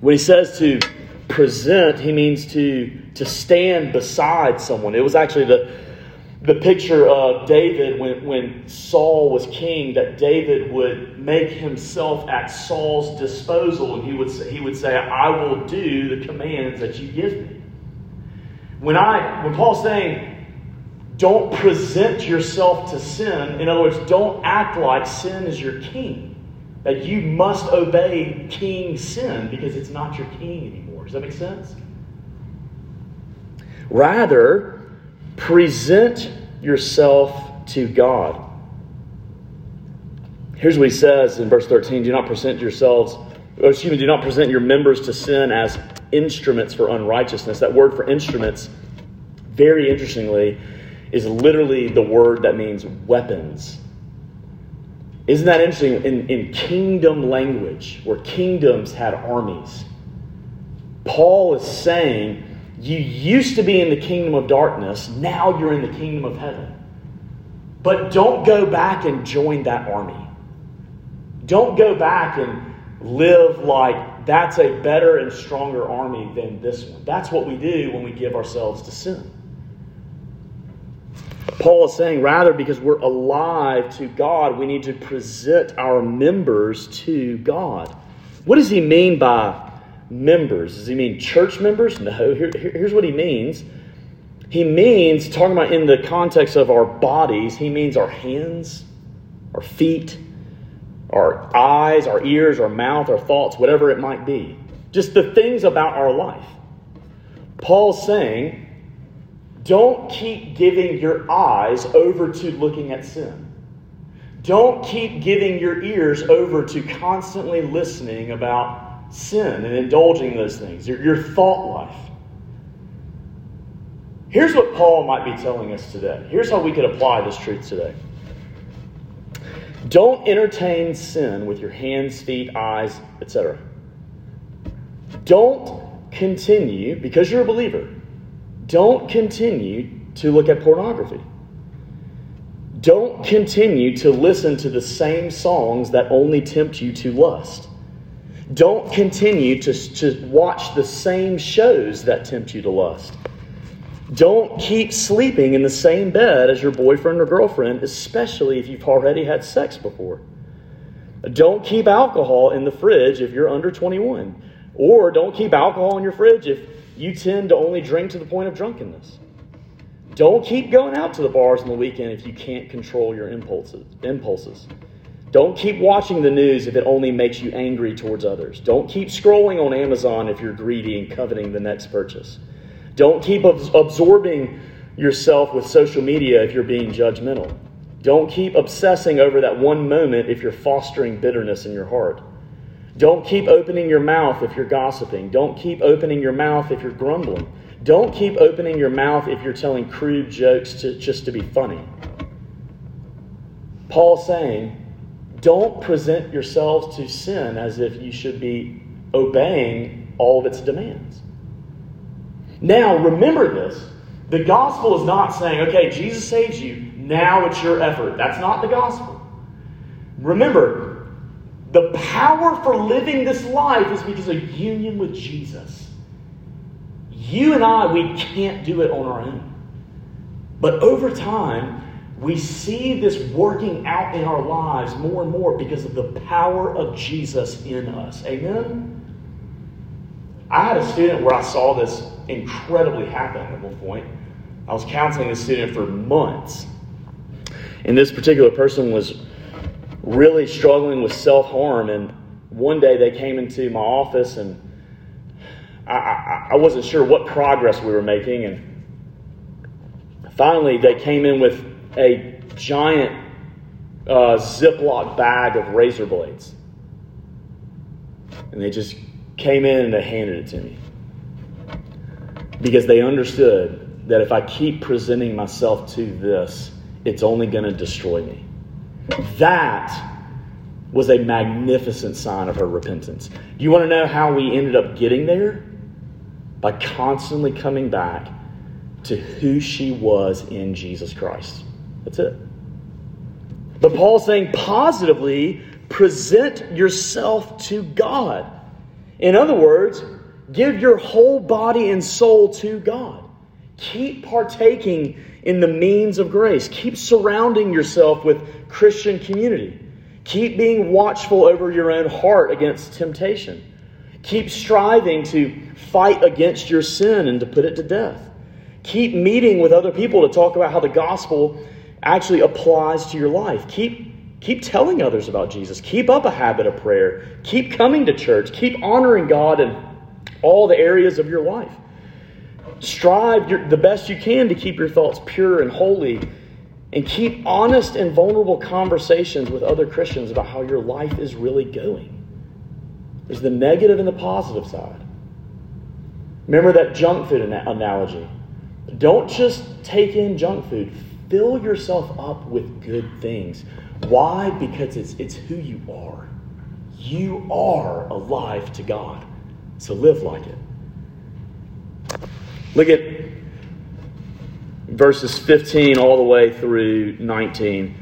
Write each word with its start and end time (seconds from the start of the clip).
When 0.00 0.12
he 0.12 0.18
says 0.18 0.58
to 0.58 0.80
present, 1.28 1.98
he 1.98 2.12
means 2.12 2.46
to, 2.52 2.90
to 3.14 3.24
stand 3.24 3.92
beside 3.92 4.60
someone. 4.60 4.94
It 4.94 5.02
was 5.02 5.14
actually 5.14 5.46
the 5.46 5.74
the 6.44 6.56
picture 6.56 7.08
of 7.08 7.46
David 7.48 7.98
when, 7.98 8.22
when 8.26 8.68
Saul 8.68 9.30
was 9.30 9.46
king, 9.46 9.94
that 9.94 10.18
David 10.18 10.70
would 10.70 11.18
make 11.18 11.48
himself 11.48 12.28
at 12.28 12.48
Saul's 12.48 13.18
disposal, 13.18 13.94
and 13.94 14.04
he 14.04 14.12
would 14.12 14.30
say, 14.30 14.50
he 14.50 14.60
would 14.60 14.76
say, 14.76 14.94
"I 14.94 15.30
will 15.30 15.64
do 15.64 16.14
the 16.14 16.26
commands 16.26 16.80
that 16.80 16.98
you 17.00 17.10
give 17.10 17.32
me." 17.32 17.62
When 18.80 18.94
I 18.94 19.42
when 19.42 19.54
Paul's 19.54 19.82
saying, 19.82 20.46
"Don't 21.16 21.50
present 21.50 22.28
yourself 22.28 22.90
to 22.90 22.98
sin," 22.98 23.58
in 23.58 23.70
other 23.70 23.80
words, 23.80 23.96
don't 24.06 24.44
act 24.44 24.78
like 24.78 25.06
sin 25.06 25.46
is 25.46 25.58
your 25.58 25.80
king. 25.80 26.36
That 26.82 27.06
you 27.06 27.22
must 27.22 27.72
obey 27.72 28.46
King 28.50 28.98
Sin 28.98 29.48
because 29.48 29.74
it's 29.74 29.88
not 29.88 30.18
your 30.18 30.26
king 30.38 30.66
anymore. 30.66 31.04
Does 31.04 31.14
that 31.14 31.22
make 31.22 31.32
sense? 31.32 31.74
Rather, 33.88 34.73
Present 35.36 36.30
yourself 36.62 37.66
to 37.66 37.88
God. 37.88 38.40
Here's 40.56 40.78
what 40.78 40.88
he 40.88 40.94
says 40.94 41.40
in 41.40 41.48
verse 41.48 41.66
13 41.66 42.02
Do 42.02 42.12
not 42.12 42.26
present 42.26 42.60
yourselves, 42.60 43.16
or 43.60 43.70
excuse 43.70 43.90
me, 43.90 43.96
do 43.98 44.06
not 44.06 44.22
present 44.22 44.50
your 44.50 44.60
members 44.60 45.00
to 45.02 45.12
sin 45.12 45.52
as 45.52 45.78
instruments 46.12 46.72
for 46.72 46.88
unrighteousness. 46.90 47.58
That 47.58 47.72
word 47.72 47.94
for 47.94 48.08
instruments, 48.08 48.70
very 49.50 49.90
interestingly, 49.90 50.58
is 51.12 51.26
literally 51.26 51.88
the 51.88 52.02
word 52.02 52.42
that 52.42 52.56
means 52.56 52.86
weapons. 53.06 53.78
Isn't 55.26 55.46
that 55.46 55.60
interesting? 55.60 56.04
In, 56.04 56.28
in 56.28 56.52
kingdom 56.52 57.30
language, 57.30 58.00
where 58.04 58.18
kingdoms 58.18 58.92
had 58.92 59.14
armies, 59.14 59.84
Paul 61.04 61.54
is 61.54 61.66
saying 61.66 62.42
you 62.84 62.98
used 62.98 63.56
to 63.56 63.62
be 63.62 63.80
in 63.80 63.88
the 63.88 63.96
kingdom 63.96 64.34
of 64.34 64.46
darkness, 64.46 65.08
now 65.08 65.58
you're 65.58 65.72
in 65.72 65.80
the 65.80 65.96
kingdom 65.98 66.24
of 66.24 66.36
heaven. 66.36 66.70
But 67.82 68.12
don't 68.12 68.44
go 68.44 68.66
back 68.66 69.04
and 69.06 69.24
join 69.24 69.62
that 69.62 69.90
army. 69.90 70.28
Don't 71.46 71.76
go 71.76 71.94
back 71.94 72.38
and 72.38 72.74
live 73.00 73.60
like 73.60 74.26
that's 74.26 74.58
a 74.58 74.80
better 74.80 75.18
and 75.18 75.32
stronger 75.32 75.88
army 75.88 76.30
than 76.34 76.60
this 76.60 76.84
one. 76.84 77.04
That's 77.04 77.30
what 77.30 77.46
we 77.46 77.56
do 77.56 77.90
when 77.92 78.02
we 78.02 78.12
give 78.12 78.34
ourselves 78.34 78.82
to 78.82 78.90
sin. 78.90 79.30
Paul 81.58 81.86
is 81.86 81.94
saying, 81.94 82.20
rather, 82.20 82.52
because 82.52 82.80
we're 82.80 82.98
alive 82.98 83.96
to 83.98 84.08
God, 84.08 84.58
we 84.58 84.66
need 84.66 84.82
to 84.84 84.92
present 84.92 85.76
our 85.78 86.02
members 86.02 86.88
to 87.04 87.38
God. 87.38 87.94
What 88.44 88.56
does 88.56 88.68
he 88.68 88.80
mean 88.80 89.18
by 89.18 89.63
members. 90.10 90.76
Does 90.76 90.86
he 90.86 90.94
mean 90.94 91.18
church 91.18 91.60
members? 91.60 92.00
No. 92.00 92.34
Here, 92.34 92.50
here's 92.54 92.92
what 92.92 93.04
he 93.04 93.12
means. 93.12 93.64
He 94.50 94.64
means, 94.64 95.28
talking 95.28 95.52
about 95.52 95.72
in 95.72 95.86
the 95.86 95.98
context 95.98 96.56
of 96.56 96.70
our 96.70 96.84
bodies, 96.84 97.56
he 97.56 97.68
means 97.68 97.96
our 97.96 98.08
hands, 98.08 98.84
our 99.54 99.62
feet, 99.62 100.18
our 101.10 101.54
eyes, 101.56 102.06
our 102.06 102.24
ears, 102.24 102.60
our 102.60 102.68
mouth, 102.68 103.08
our 103.08 103.18
thoughts, 103.18 103.58
whatever 103.58 103.90
it 103.90 103.98
might 103.98 104.24
be. 104.24 104.56
Just 104.92 105.14
the 105.14 105.34
things 105.34 105.64
about 105.64 105.94
our 105.96 106.12
life. 106.12 106.46
Paul's 107.58 108.04
saying, 108.06 108.60
don't 109.64 110.10
keep 110.10 110.56
giving 110.56 110.98
your 110.98 111.30
eyes 111.30 111.86
over 111.86 112.30
to 112.30 112.50
looking 112.52 112.92
at 112.92 113.04
sin. 113.04 113.52
Don't 114.42 114.84
keep 114.84 115.22
giving 115.22 115.58
your 115.58 115.82
ears 115.82 116.22
over 116.24 116.64
to 116.66 116.82
constantly 116.82 117.62
listening 117.62 118.32
about 118.32 118.83
sin 119.14 119.64
and 119.64 119.74
indulging 119.74 120.36
those 120.36 120.58
things, 120.58 120.88
your, 120.88 121.00
your 121.02 121.16
thought 121.16 121.72
life. 121.72 121.96
Here's 124.28 124.54
what 124.54 124.74
Paul 124.74 125.04
might 125.04 125.24
be 125.24 125.40
telling 125.40 125.72
us 125.72 125.92
today. 125.92 126.26
Here's 126.28 126.50
how 126.50 126.60
we 126.60 126.72
could 126.72 126.84
apply 126.84 127.24
this 127.24 127.36
truth 127.36 127.68
today. 127.68 127.94
Don't 129.88 130.26
entertain 130.26 130.94
sin 130.94 131.46
with 131.46 131.60
your 131.60 131.70
hands, 131.70 132.20
feet, 132.20 132.56
eyes, 132.56 133.00
etc. 133.20 133.58
Don't 135.24 136.10
continue, 136.10 136.98
because 136.98 137.30
you're 137.30 137.42
a 137.42 137.44
believer, 137.44 137.88
don't 138.66 139.08
continue 139.08 140.00
to 140.16 140.32
look 140.32 140.48
at 140.48 140.62
pornography. 140.62 141.20
Don't 142.80 143.24
continue 143.24 143.96
to 143.98 144.10
listen 144.10 144.56
to 144.58 144.68
the 144.70 144.80
same 144.80 145.30
songs 145.30 145.90
that 145.92 146.10
only 146.10 146.40
tempt 146.40 146.82
you 146.82 146.92
to 146.94 147.12
lust. 147.12 147.68
Don't 148.52 148.92
continue 148.92 149.60
to, 149.62 149.72
to 149.72 150.26
watch 150.26 150.74
the 150.74 150.84
same 150.84 151.38
shows 151.38 152.04
that 152.04 152.26
tempt 152.26 152.54
you 152.54 152.60
to 152.62 152.70
lust. 152.70 153.16
Don't 154.12 154.60
keep 154.60 154.92
sleeping 154.92 155.54
in 155.54 155.62
the 155.62 155.70
same 155.70 156.10
bed 156.10 156.50
as 156.50 156.62
your 156.62 156.70
boyfriend 156.70 157.20
or 157.20 157.26
girlfriend, 157.26 157.82
especially 157.82 158.58
if 158.58 158.68
you've 158.68 158.86
already 158.86 159.24
had 159.24 159.42
sex 159.42 159.78
before. 159.78 160.20
Don't 161.32 161.64
keep 161.64 161.86
alcohol 161.86 162.50
in 162.50 162.64
the 162.64 162.70
fridge 162.70 163.22
if 163.22 163.32
you're 163.32 163.48
under 163.48 163.70
21. 163.70 164.42
Or 164.74 165.10
don't 165.10 165.34
keep 165.34 165.54
alcohol 165.54 165.96
in 165.96 166.02
your 166.02 166.12
fridge 166.12 166.46
if 166.46 166.68
you 166.96 167.14
tend 167.14 167.48
to 167.48 167.56
only 167.56 167.80
drink 167.80 168.10
to 168.10 168.18
the 168.18 168.26
point 168.26 168.48
of 168.48 168.54
drunkenness. 168.54 169.18
Don't 170.14 170.44
keep 170.44 170.70
going 170.70 170.94
out 170.96 171.14
to 171.14 171.22
the 171.22 171.28
bars 171.28 171.62
on 171.62 171.68
the 171.68 171.74
weekend 171.74 172.12
if 172.12 172.26
you 172.26 172.34
can't 172.34 172.68
control 172.68 173.16
your 173.16 173.30
impulses. 173.30 173.86
impulses. 174.02 174.68
Don't 175.34 175.58
keep 175.58 175.80
watching 175.80 176.22
the 176.22 176.30
news 176.30 176.68
if 176.68 176.76
it 176.76 176.84
only 176.86 177.10
makes 177.10 177.40
you 177.40 177.50
angry 177.50 177.92
towards 177.92 178.24
others. 178.24 178.60
Don't 178.60 178.88
keep 178.88 179.08
scrolling 179.08 179.60
on 179.60 179.74
Amazon 179.74 180.28
if 180.28 180.40
you're 180.40 180.52
greedy 180.52 180.96
and 180.96 181.10
coveting 181.10 181.50
the 181.50 181.58
next 181.58 181.88
purchase. 181.88 182.38
Don't 182.94 183.20
keep 183.20 183.42
absorbing 183.42 184.60
yourself 184.96 185.52
with 185.52 185.66
social 185.66 186.02
media 186.02 186.40
if 186.44 186.52
you're 186.52 186.62
being 186.62 186.92
judgmental. 186.92 187.52
Don't 188.02 188.30
keep 188.30 188.54
obsessing 188.54 189.18
over 189.18 189.40
that 189.40 189.58
one 189.58 189.88
moment 189.88 190.30
if 190.30 190.40
you're 190.40 190.52
fostering 190.52 191.18
bitterness 191.18 191.66
in 191.66 191.72
your 191.72 191.86
heart. 191.86 192.22
Don't 192.96 193.26
keep 193.26 193.48
opening 193.48 193.88
your 193.88 193.98
mouth 193.98 194.40
if 194.44 194.54
you're 194.54 194.64
gossiping. 194.64 195.30
Don't 195.30 195.58
keep 195.58 195.82
opening 195.82 196.22
your 196.22 196.30
mouth 196.30 196.70
if 196.70 196.80
you're 196.80 196.92
grumbling. 196.92 197.52
Don't 197.82 198.14
keep 198.14 198.36
opening 198.36 198.78
your 198.78 198.88
mouth 198.88 199.26
if 199.26 199.42
you're 199.42 199.52
telling 199.52 199.90
crude 199.90 200.30
jokes 200.30 200.74
to, 200.74 200.96
just 200.96 201.24
to 201.24 201.32
be 201.32 201.42
funny. 201.42 201.80
Paul's 203.88 204.28
saying, 204.28 204.80
don't 205.44 205.82
present 205.82 206.32
yourselves 206.32 206.96
to 206.96 207.06
sin 207.06 207.58
as 207.58 207.78
if 207.78 208.00
you 208.00 208.10
should 208.10 208.40
be 208.40 208.82
obeying 209.12 210.14
all 210.16 210.40
of 210.40 210.46
its 210.46 210.60
demands. 210.60 211.20
Now, 212.62 212.96
remember 212.96 213.52
this. 213.52 213.90
The 214.30 214.42
gospel 214.42 214.98
is 214.98 215.06
not 215.06 215.28
saying, 215.28 215.68
okay, 215.68 215.90
Jesus 215.90 216.26
saves 216.26 216.58
you, 216.60 216.76
now 216.96 217.44
it's 217.44 217.62
your 217.62 217.82
effort. 217.82 218.16
That's 218.16 218.40
not 218.40 218.62
the 218.62 218.68
gospel. 218.68 219.20
Remember, 220.18 221.08
the 221.72 221.92
power 221.92 222.56
for 222.64 222.74
living 222.76 223.26
this 223.26 223.44
life 223.44 223.92
is 223.92 224.02
because 224.02 224.28
of 224.28 224.50
union 224.52 224.96
with 224.96 225.14
Jesus. 225.14 225.90
You 227.10 227.52
and 227.52 227.62
I, 227.62 227.92
we 227.92 228.14
can't 228.16 228.64
do 228.64 228.80
it 228.80 228.90
on 228.90 229.06
our 229.06 229.20
own. 229.20 229.54
But 230.58 230.82
over 230.82 231.10
time, 231.10 231.83
we 232.24 232.38
see 232.38 232.98
this 232.98 233.18
working 233.32 233.86
out 233.86 234.14
in 234.14 234.24
our 234.24 234.40
lives 234.40 234.94
more 234.96 235.22
and 235.22 235.30
more 235.30 235.58
because 235.58 235.84
of 235.84 235.94
the 235.94 236.04
power 236.20 236.74
of 236.74 236.96
Jesus 236.96 237.62
in 237.66 237.86
us. 237.88 238.24
Amen? 238.24 238.90
I 240.50 240.64
had 240.64 240.78
a 240.78 240.92
student 240.92 241.22
where 241.22 241.34
I 241.34 241.42
saw 241.42 241.74
this 241.74 242.02
incredibly 242.28 243.04
happen 243.04 243.42
at 243.42 243.60
one 243.60 243.76
point. 243.76 244.06
I 244.66 244.72
was 244.72 244.86
counseling 244.86 245.28
this 245.28 245.44
student 245.44 245.74
for 245.74 245.86
months. 245.86 246.66
And 247.84 247.96
this 247.96 248.10
particular 248.10 248.50
person 248.50 248.90
was 248.90 249.20
really 250.02 250.46
struggling 250.46 251.02
with 251.02 251.12
self 251.12 251.50
harm. 251.50 251.90
And 251.90 252.10
one 252.48 252.80
day 252.80 252.96
they 252.96 253.10
came 253.10 253.38
into 253.38 253.68
my 253.68 253.80
office, 253.80 254.38
and 254.38 254.58
I, 255.86 255.92
I, 255.92 256.48
I, 256.52 256.54
wasn't 256.56 256.86
sure 256.86 257.04
what 257.04 257.26
progress 257.26 257.82
we 257.82 257.92
were 257.92 258.00
making. 258.00 258.46
And 258.46 258.84
finally, 260.34 260.78
they 260.78 260.94
came 260.94 261.26
in 261.26 261.38
with 261.38 261.73
a 261.96 262.40
giant 262.56 263.12
uh, 264.06 264.36
Ziploc 264.36 265.16
bag 265.16 265.56
of 265.56 265.68
razor 265.68 266.06
blades. 266.06 266.54
And 268.52 268.60
they 268.60 268.70
just 268.70 268.96
came 269.36 269.64
in 269.64 269.86
and 269.86 269.94
they 269.94 270.02
handed 270.02 270.46
it 270.46 270.50
to 270.50 270.60
me. 270.60 270.76
Because 272.60 272.86
they 272.86 273.00
understood 273.00 274.08
that 274.08 274.20
if 274.20 274.32
I 274.32 274.40
keep 274.42 274.80
presenting 274.80 275.34
myself 275.34 275.92
to 275.94 276.06
this, 276.06 276.70
it's 277.04 277.22
only 277.22 277.46
going 277.46 277.64
to 277.64 277.72
destroy 277.72 278.22
me. 278.22 278.44
That 279.38 280.12
was 280.92 281.10
a 281.10 281.18
magnificent 281.18 282.16
sign 282.16 282.48
of 282.48 282.56
her 282.56 282.68
repentance. 282.68 283.28
You 283.58 283.70
want 283.70 283.82
to 283.82 283.88
know 283.88 284.06
how 284.06 284.32
we 284.32 284.56
ended 284.56 284.76
up 284.76 284.96
getting 284.96 285.26
there? 285.26 285.64
By 286.60 286.72
constantly 286.72 287.52
coming 287.52 287.90
back 287.90 288.28
to 289.04 289.16
who 289.16 289.60
she 289.60 289.92
was 289.92 290.48
in 290.48 290.74
Jesus 290.74 291.12
Christ. 291.12 291.63
That's 292.04 292.18
it. 292.18 292.36
But 293.80 293.94
Paul's 293.94 294.26
saying 294.26 294.52
positively, 294.52 295.62
present 295.88 296.72
yourself 296.76 297.64
to 297.66 297.82
God. 297.82 298.50
In 299.18 299.36
other 299.36 299.54
words, 299.54 300.02
give 300.52 300.80
your 300.80 300.96
whole 300.96 301.40
body 301.40 301.90
and 301.90 302.02
soul 302.02 302.52
to 302.54 302.80
God. 302.80 303.24
Keep 303.76 304.24
partaking 304.24 305.22
in 305.42 305.60
the 305.60 305.68
means 305.68 306.18
of 306.18 306.30
grace. 306.30 306.68
Keep 306.68 306.96
surrounding 306.96 307.72
yourself 307.72 308.24
with 308.24 308.68
Christian 308.68 309.18
community. 309.18 309.78
Keep 310.24 310.56
being 310.56 310.90
watchful 310.90 311.44
over 311.44 311.70
your 311.70 311.92
own 311.92 312.08
heart 312.08 312.50
against 312.50 312.94
temptation. 312.94 313.72
Keep 314.22 314.48
striving 314.48 315.22
to 315.24 315.60
fight 315.74 316.24
against 316.24 316.70
your 316.70 316.80
sin 316.80 317.28
and 317.28 317.40
to 317.40 317.46
put 317.46 317.64
it 317.64 317.76
to 317.76 317.82
death. 317.82 318.30
Keep 318.82 319.14
meeting 319.14 319.60
with 319.60 319.72
other 319.72 319.90
people 319.90 320.26
to 320.26 320.32
talk 320.32 320.56
about 320.56 320.72
how 320.72 320.80
the 320.80 320.88
gospel 320.88 321.62
actually 322.04 322.40
applies 322.40 323.06
to 323.06 323.18
your 323.18 323.28
life. 323.28 323.66
Keep, 323.66 324.40
keep 324.40 324.62
telling 324.62 325.02
others 325.02 325.28
about 325.28 325.50
Jesus. 325.50 325.80
Keep 325.80 326.10
up 326.10 326.24
a 326.24 326.30
habit 326.30 326.66
of 326.66 326.76
prayer. 326.76 327.38
Keep 327.42 327.72
coming 327.72 328.06
to 328.06 328.14
church. 328.14 328.52
Keep 328.52 328.82
honoring 328.82 329.26
God 329.26 329.60
in 329.60 329.76
all 330.42 330.68
the 330.68 330.76
areas 330.76 331.18
of 331.18 331.28
your 331.28 331.42
life. 331.42 331.72
Strive 332.80 333.48
your, 333.48 333.66
the 333.68 333.76
best 333.76 334.08
you 334.08 334.16
can 334.16 334.48
to 334.48 334.54
keep 334.54 334.76
your 334.76 334.88
thoughts 334.88 335.20
pure 335.24 335.62
and 335.62 335.70
holy. 335.70 336.20
And 336.92 337.04
keep 337.04 337.44
honest 337.44 337.96
and 337.96 338.12
vulnerable 338.12 338.58
conversations 338.58 339.50
with 339.50 339.64
other 339.64 339.84
Christians 339.84 340.30
about 340.30 340.46
how 340.46 340.62
your 340.62 340.80
life 340.80 341.18
is 341.18 341.34
really 341.34 341.64
going. 341.64 342.10
There's 343.26 343.40
the 343.40 343.50
negative 343.50 343.98
and 343.98 344.06
the 344.06 344.12
positive 344.12 344.70
side. 344.70 345.00
Remember 346.46 346.72
that 346.72 346.94
junk 346.94 347.28
food 347.28 347.40
analogy. 347.40 348.28
Don't 348.98 349.28
just 349.28 349.82
take 349.82 350.14
in 350.14 350.36
junk 350.38 350.68
food 350.68 350.92
fill 351.34 351.60
yourself 351.60 352.16
up 352.16 352.46
with 352.46 352.80
good 352.80 353.10
things. 353.20 353.64
Why? 354.06 354.50
Because 354.50 354.96
it's, 354.96 355.14
it's 355.14 355.34
who 355.34 355.56
you 355.56 355.80
are. 355.92 356.28
You 356.96 357.48
are 357.52 358.06
alive 358.06 358.72
to 358.74 358.84
God. 358.84 359.26
So 359.78 359.94
live 359.94 360.22
like 360.22 360.44
it. 360.46 360.58
Look 362.76 362.88
at 362.88 363.00
verses 364.86 365.36
15 365.36 365.98
all 365.98 366.16
the 366.16 366.22
way 366.22 366.56
through 366.56 367.18
19. 367.18 368.00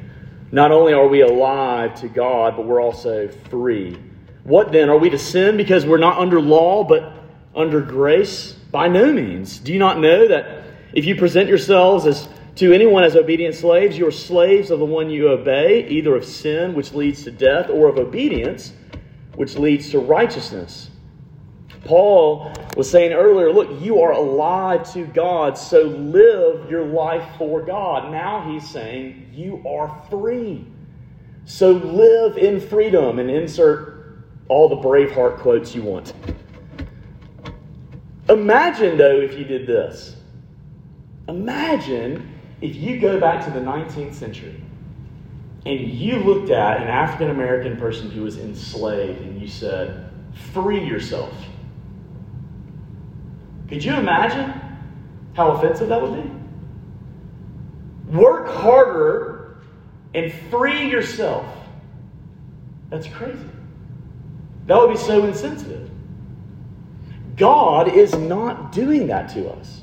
Not 0.52 0.70
only 0.70 0.92
are 0.92 1.08
we 1.08 1.22
alive 1.22 1.94
to 2.02 2.08
God, 2.08 2.54
but 2.54 2.66
we're 2.66 2.82
also 2.82 3.28
free. 3.48 3.98
What 4.44 4.72
then? 4.72 4.90
Are 4.90 4.98
we 4.98 5.08
to 5.08 5.18
sin 5.18 5.56
because 5.56 5.86
we're 5.86 5.96
not 5.96 6.18
under 6.18 6.38
law, 6.38 6.84
but 6.84 7.14
under 7.54 7.80
grace? 7.80 8.52
By 8.70 8.88
no 8.88 9.10
means. 9.10 9.58
Do 9.58 9.72
you 9.72 9.78
not 9.78 10.00
know 10.00 10.28
that 10.28 10.64
if 10.92 11.06
you 11.06 11.16
present 11.16 11.48
yourselves 11.48 12.04
as 12.04 12.28
to 12.56 12.72
anyone 12.72 13.02
as 13.02 13.16
obedient 13.16 13.54
slaves, 13.54 13.96
you 13.96 14.06
are 14.06 14.12
slaves 14.12 14.70
of 14.70 14.78
the 14.78 14.84
one 14.84 15.08
you 15.08 15.28
obey, 15.28 15.88
either 15.88 16.14
of 16.14 16.24
sin, 16.24 16.74
which 16.74 16.92
leads 16.92 17.24
to 17.24 17.30
death, 17.30 17.70
or 17.70 17.88
of 17.88 17.98
obedience, 17.98 18.72
which 19.36 19.56
leads 19.56 19.90
to 19.90 19.98
righteousness. 19.98 20.90
Paul 21.84 22.52
was 22.76 22.90
saying 22.90 23.12
earlier, 23.12 23.52
look, 23.52 23.80
you 23.80 24.00
are 24.02 24.12
alive 24.12 24.90
to 24.92 25.06
God, 25.06 25.58
so 25.58 25.82
live 25.82 26.70
your 26.70 26.84
life 26.84 27.26
for 27.38 27.62
God. 27.62 28.12
Now 28.12 28.48
he's 28.52 28.68
saying 28.68 29.30
you 29.32 29.62
are 29.66 30.04
free. 30.10 30.66
So 31.44 31.72
live 31.72 32.36
in 32.38 32.60
freedom 32.60 33.18
and 33.18 33.30
insert 33.30 34.22
all 34.48 34.68
the 34.68 34.76
Braveheart 34.76 35.38
quotes 35.38 35.74
you 35.74 35.82
want. 35.82 36.12
Imagine, 38.28 38.96
though, 38.96 39.20
if 39.20 39.36
you 39.36 39.44
did 39.44 39.66
this. 39.66 40.16
Imagine 41.28 42.31
if 42.62 42.76
you 42.76 42.98
go 43.00 43.18
back 43.18 43.44
to 43.44 43.50
the 43.50 43.58
19th 43.58 44.14
century 44.14 44.62
and 45.66 45.80
you 45.80 46.18
looked 46.18 46.50
at 46.50 46.80
an 46.80 46.88
African 46.88 47.30
American 47.30 47.76
person 47.76 48.08
who 48.10 48.22
was 48.22 48.38
enslaved 48.38 49.20
and 49.20 49.42
you 49.42 49.48
said, 49.48 50.08
free 50.54 50.82
yourself, 50.82 51.34
could 53.68 53.84
you 53.84 53.94
imagine 53.94 54.54
how 55.34 55.50
offensive 55.50 55.88
that 55.88 56.00
would 56.00 56.22
be? 56.22 56.30
Work 58.16 58.48
harder 58.48 59.56
and 60.14 60.32
free 60.50 60.88
yourself. 60.88 61.44
That's 62.90 63.08
crazy. 63.08 63.48
That 64.66 64.78
would 64.78 64.90
be 64.90 64.98
so 64.98 65.24
insensitive. 65.24 65.90
God 67.36 67.88
is 67.88 68.14
not 68.14 68.70
doing 68.70 69.08
that 69.08 69.30
to 69.30 69.48
us. 69.50 69.80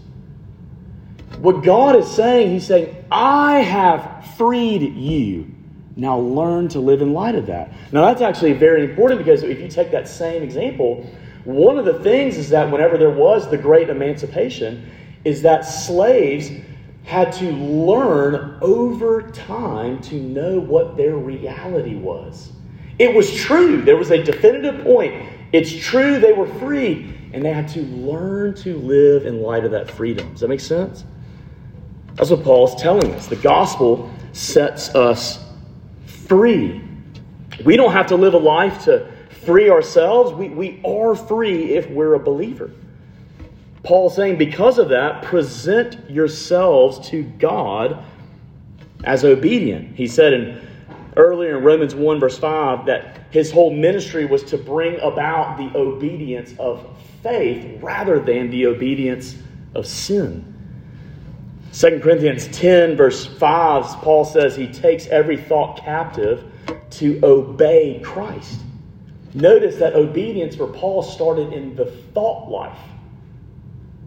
What 1.37 1.63
God 1.63 1.95
is 1.95 2.07
saying, 2.07 2.51
He's 2.51 2.67
saying, 2.67 3.05
I 3.11 3.59
have 3.59 4.35
freed 4.35 4.81
you. 4.95 5.53
Now 5.95 6.17
learn 6.17 6.67
to 6.69 6.79
live 6.79 7.01
in 7.01 7.13
light 7.13 7.35
of 7.35 7.45
that. 7.47 7.71
Now, 7.91 8.05
that's 8.05 8.21
actually 8.21 8.53
very 8.53 8.83
important 8.83 9.19
because 9.19 9.43
if 9.43 9.59
you 9.59 9.67
take 9.67 9.91
that 9.91 10.07
same 10.07 10.43
example, 10.43 11.05
one 11.43 11.77
of 11.77 11.85
the 11.85 11.99
things 11.99 12.37
is 12.37 12.49
that 12.49 12.71
whenever 12.71 12.97
there 12.97 13.09
was 13.09 13.49
the 13.49 13.57
great 13.57 13.89
emancipation, 13.89 14.89
is 15.25 15.41
that 15.41 15.65
slaves 15.65 16.49
had 17.03 17.31
to 17.33 17.51
learn 17.51 18.57
over 18.61 19.23
time 19.31 19.99
to 20.03 20.15
know 20.15 20.59
what 20.59 20.95
their 20.95 21.15
reality 21.15 21.95
was. 21.95 22.51
It 22.99 23.13
was 23.13 23.33
true. 23.33 23.81
There 23.81 23.97
was 23.97 24.11
a 24.11 24.21
definitive 24.21 24.83
point. 24.83 25.25
It's 25.51 25.73
true 25.73 26.19
they 26.19 26.33
were 26.33 26.47
free, 26.59 27.13
and 27.33 27.43
they 27.43 27.51
had 27.51 27.67
to 27.69 27.81
learn 27.81 28.53
to 28.55 28.77
live 28.77 29.25
in 29.25 29.41
light 29.41 29.65
of 29.65 29.71
that 29.71 29.89
freedom. 29.89 30.31
Does 30.31 30.41
that 30.41 30.49
make 30.49 30.59
sense? 30.59 31.05
That's 32.15 32.29
what 32.29 32.43
Paul's 32.43 32.81
telling 32.81 33.13
us. 33.13 33.27
The 33.27 33.35
gospel 33.37 34.11
sets 34.33 34.93
us 34.95 35.43
free. 36.05 36.81
We 37.63 37.75
don't 37.75 37.91
have 37.91 38.07
to 38.07 38.15
live 38.15 38.33
a 38.33 38.37
life 38.37 38.83
to 38.85 39.11
free 39.45 39.69
ourselves. 39.69 40.33
We, 40.33 40.49
we 40.49 40.81
are 40.85 41.15
free 41.15 41.75
if 41.75 41.89
we're 41.89 42.15
a 42.15 42.19
believer. 42.19 42.71
Paul's 43.83 44.15
saying, 44.15 44.37
because 44.37 44.77
of 44.77 44.89
that, 44.89 45.23
present 45.23 46.09
yourselves 46.09 47.09
to 47.09 47.23
God 47.23 48.03
as 49.03 49.23
obedient. 49.23 49.95
He 49.95 50.07
said 50.07 50.33
in 50.33 50.67
earlier 51.15 51.57
in 51.57 51.63
Romans 51.63 51.95
1, 51.95 52.19
verse 52.19 52.37
5, 52.37 52.85
that 52.85 53.21
his 53.31 53.51
whole 53.51 53.73
ministry 53.73 54.25
was 54.25 54.43
to 54.43 54.57
bring 54.57 54.99
about 54.99 55.57
the 55.57 55.77
obedience 55.77 56.53
of 56.59 56.85
faith 57.23 57.81
rather 57.81 58.19
than 58.19 58.49
the 58.49 58.65
obedience 58.65 59.35
of 59.75 59.85
sin. 59.85 60.58
2 61.79 62.01
Corinthians 62.01 62.45
10, 62.49 62.97
verse 62.97 63.25
5, 63.25 64.01
Paul 64.01 64.25
says 64.25 64.53
he 64.53 64.67
takes 64.67 65.07
every 65.07 65.37
thought 65.37 65.81
captive 65.81 66.43
to 66.89 67.21
obey 67.23 68.01
Christ. 68.03 68.59
Notice 69.33 69.77
that 69.77 69.93
obedience 69.93 70.57
for 70.57 70.67
Paul 70.67 71.01
started 71.01 71.53
in 71.53 71.77
the 71.77 71.85
thought 71.85 72.49
life. 72.49 72.77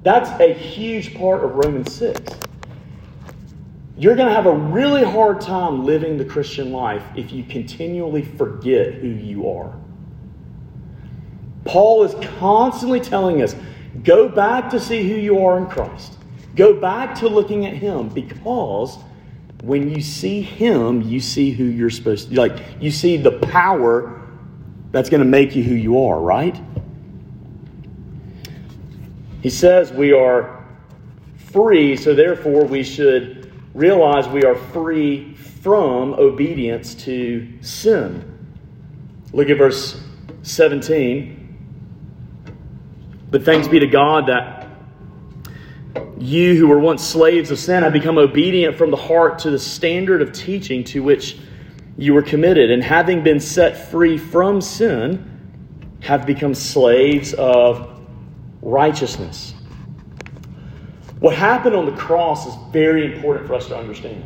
That's 0.03 0.29
a 0.39 0.53
huge 0.53 1.15
part 1.15 1.43
of 1.43 1.55
Romans 1.55 1.95
6. 1.95 2.21
You're 3.97 4.17
going 4.17 4.29
to 4.29 4.35
have 4.35 4.45
a 4.45 4.53
really 4.53 5.03
hard 5.03 5.41
time 5.41 5.87
living 5.87 6.19
the 6.19 6.27
Christian 6.27 6.73
life 6.73 7.05
if 7.17 7.33
you 7.33 7.43
continually 7.43 8.23
forget 8.23 8.93
who 8.93 9.09
you 9.09 9.49
are. 9.49 9.75
Paul 11.65 12.05
is 12.05 12.15
constantly 12.39 13.01
telling 13.01 13.41
us 13.41 13.57
go 14.05 14.29
back 14.29 14.69
to 14.73 14.79
see 14.79 15.09
who 15.09 15.15
you 15.15 15.43
are 15.47 15.57
in 15.57 15.67
Christ. 15.69 16.19
Go 16.55 16.75
back 16.75 17.15
to 17.17 17.29
looking 17.29 17.67
at 17.67 17.75
Him 17.75 18.09
because 18.09 18.99
when 19.63 19.89
you 19.89 20.03
see 20.03 20.43
Him, 20.43 21.03
you 21.03 21.21
see 21.21 21.51
who 21.51 21.65
you're 21.65 21.91
supposed 21.91 22.31
to 22.31 22.37
like. 22.37 22.59
You 22.81 22.91
see 22.91 23.17
the 23.17 23.39
power 23.39 24.21
that's 24.91 25.09
going 25.09 25.23
to 25.23 25.29
make 25.29 25.57
you 25.57 25.63
who 25.63 25.75
you 25.75 26.05
are, 26.05 26.21
right? 26.21 26.59
He 29.41 29.51
says 29.51 29.93
we 29.93 30.13
are 30.13 30.65
free, 31.53 31.97
so 31.97 32.15
therefore 32.15 32.65
we 32.65 32.83
should 32.83 33.53
realize 33.75 34.29
we 34.29 34.45
are 34.45 34.55
free 34.55 35.35
from 35.35 36.15
obedience 36.15 36.95
to 36.95 37.49
sin. 37.61 38.29
Look 39.33 39.49
at 39.49 39.59
verse 39.59 40.01
17. 40.43 41.39
But 43.31 43.45
thanks 43.45 43.67
be 43.67 43.79
to 43.79 43.87
God 43.87 44.27
that 44.29 44.62
you 46.19 46.57
who 46.57 46.69
were 46.69 46.79
once 46.79 47.03
slaves 47.03 47.51
of 47.51 47.59
sin 47.59 47.83
have 47.83 47.93
become 47.93 48.19
obedient 48.19 48.77
from 48.77 48.91
the 48.91 48.97
heart 48.97 49.41
to 49.41 49.51
the 49.51 49.59
standard 49.59 50.23
of 50.23 50.33
teaching 50.33 50.85
to 50.85 51.03
which 51.03 51.39
you 51.99 52.15
were 52.15 52.23
committed, 52.23 52.71
and 52.71 52.83
having 52.83 53.23
been 53.23 53.41
set 53.41 53.91
free 53.91 54.17
from 54.17 54.61
sin, 54.61 55.29
have 56.01 56.27
become 56.27 56.55
slaves 56.55 57.35
of 57.35 58.01
righteousness. 58.61 59.55
What 61.21 61.37
happened 61.37 61.77
on 61.77 61.87
the 61.87 61.93
cross 61.93 62.47
is 62.47 62.55
very 62.73 63.15
important 63.15 63.47
for 63.47 63.55
us 63.55 63.69
to 63.69 63.77
understand. 63.77 64.25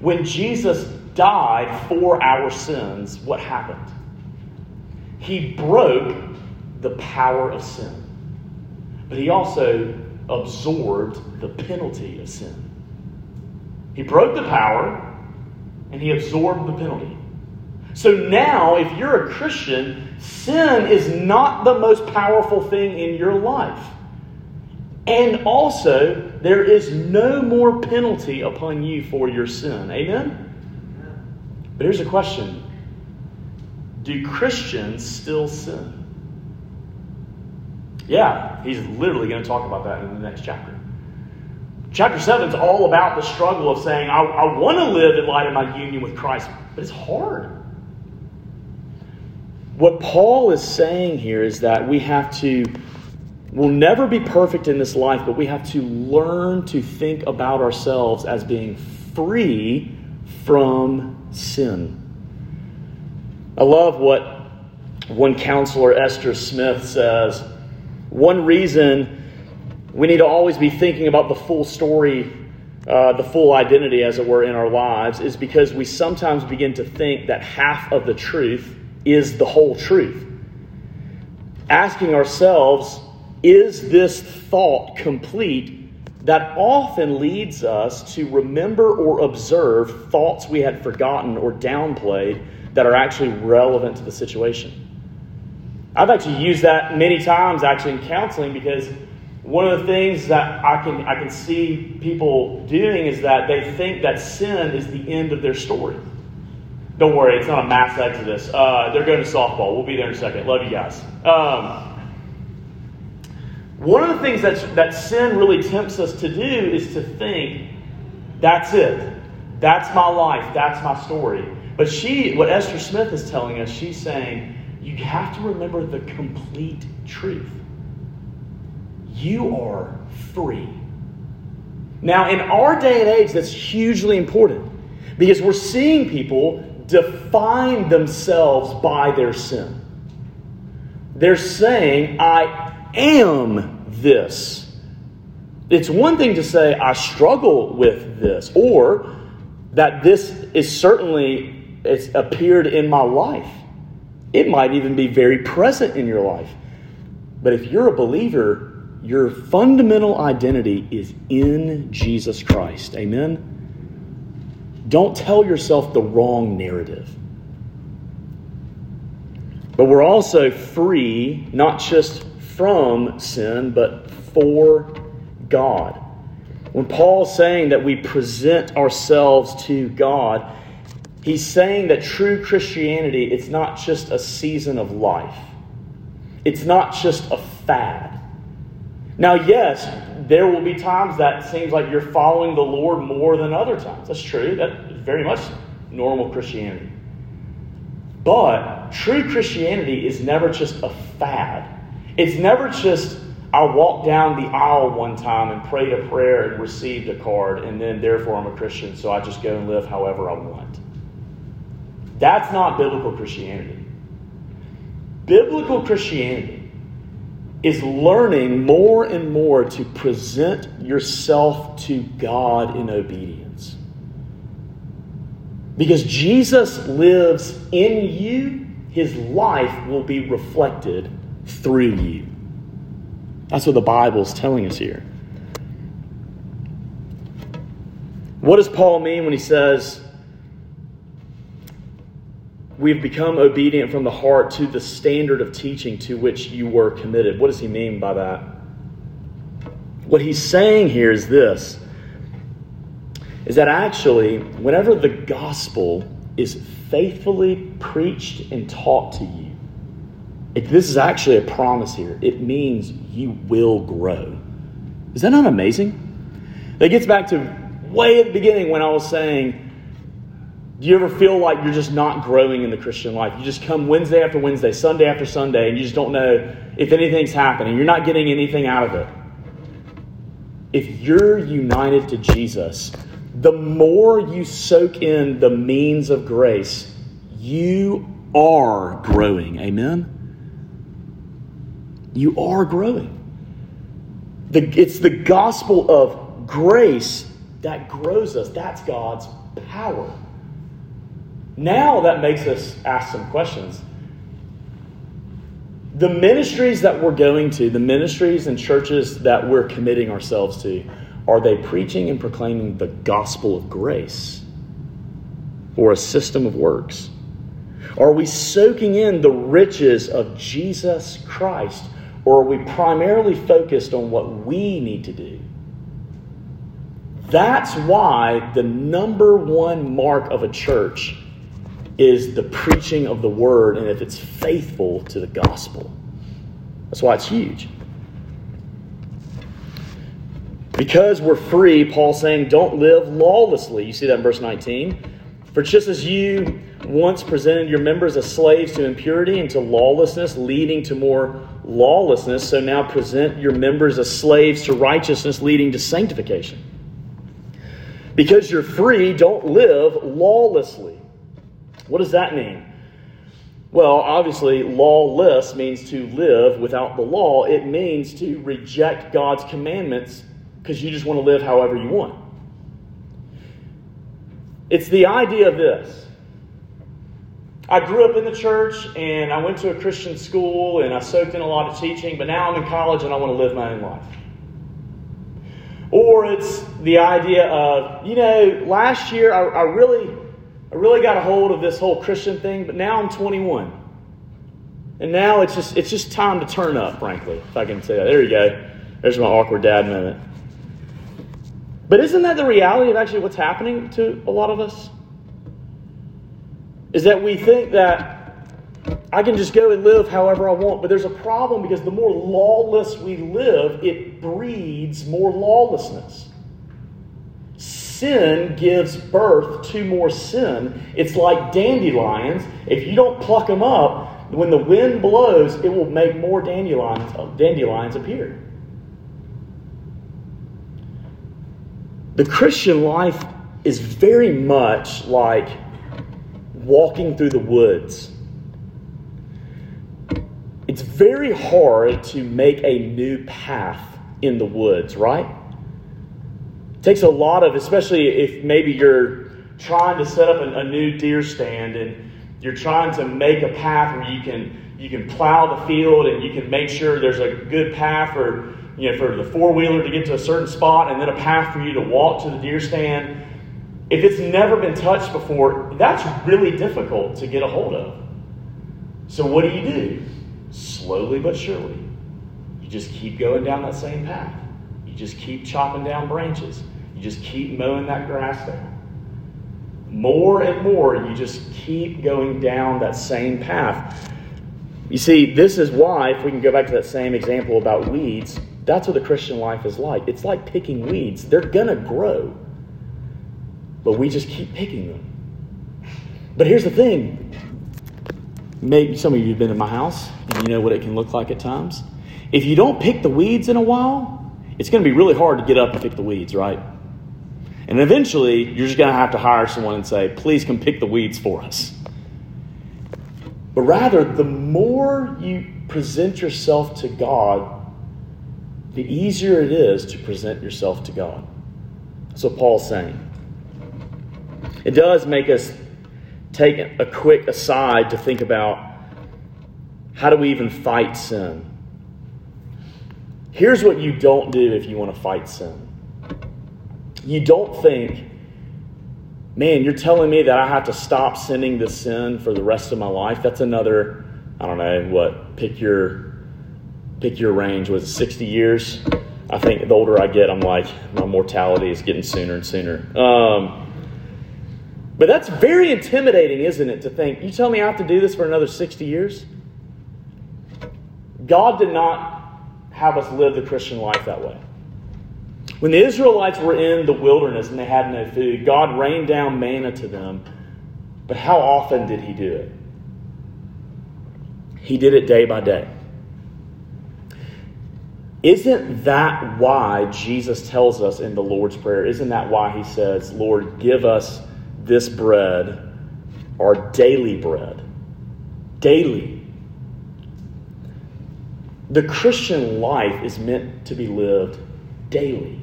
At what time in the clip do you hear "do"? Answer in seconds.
34.02-34.24, 116.32-116.40, 270.78-270.86, 325.12-325.40, 469.42-469.48, 469.62-470.02, 530.10-530.16, 534.30-534.52, 557.86-558.00, 572.12-572.32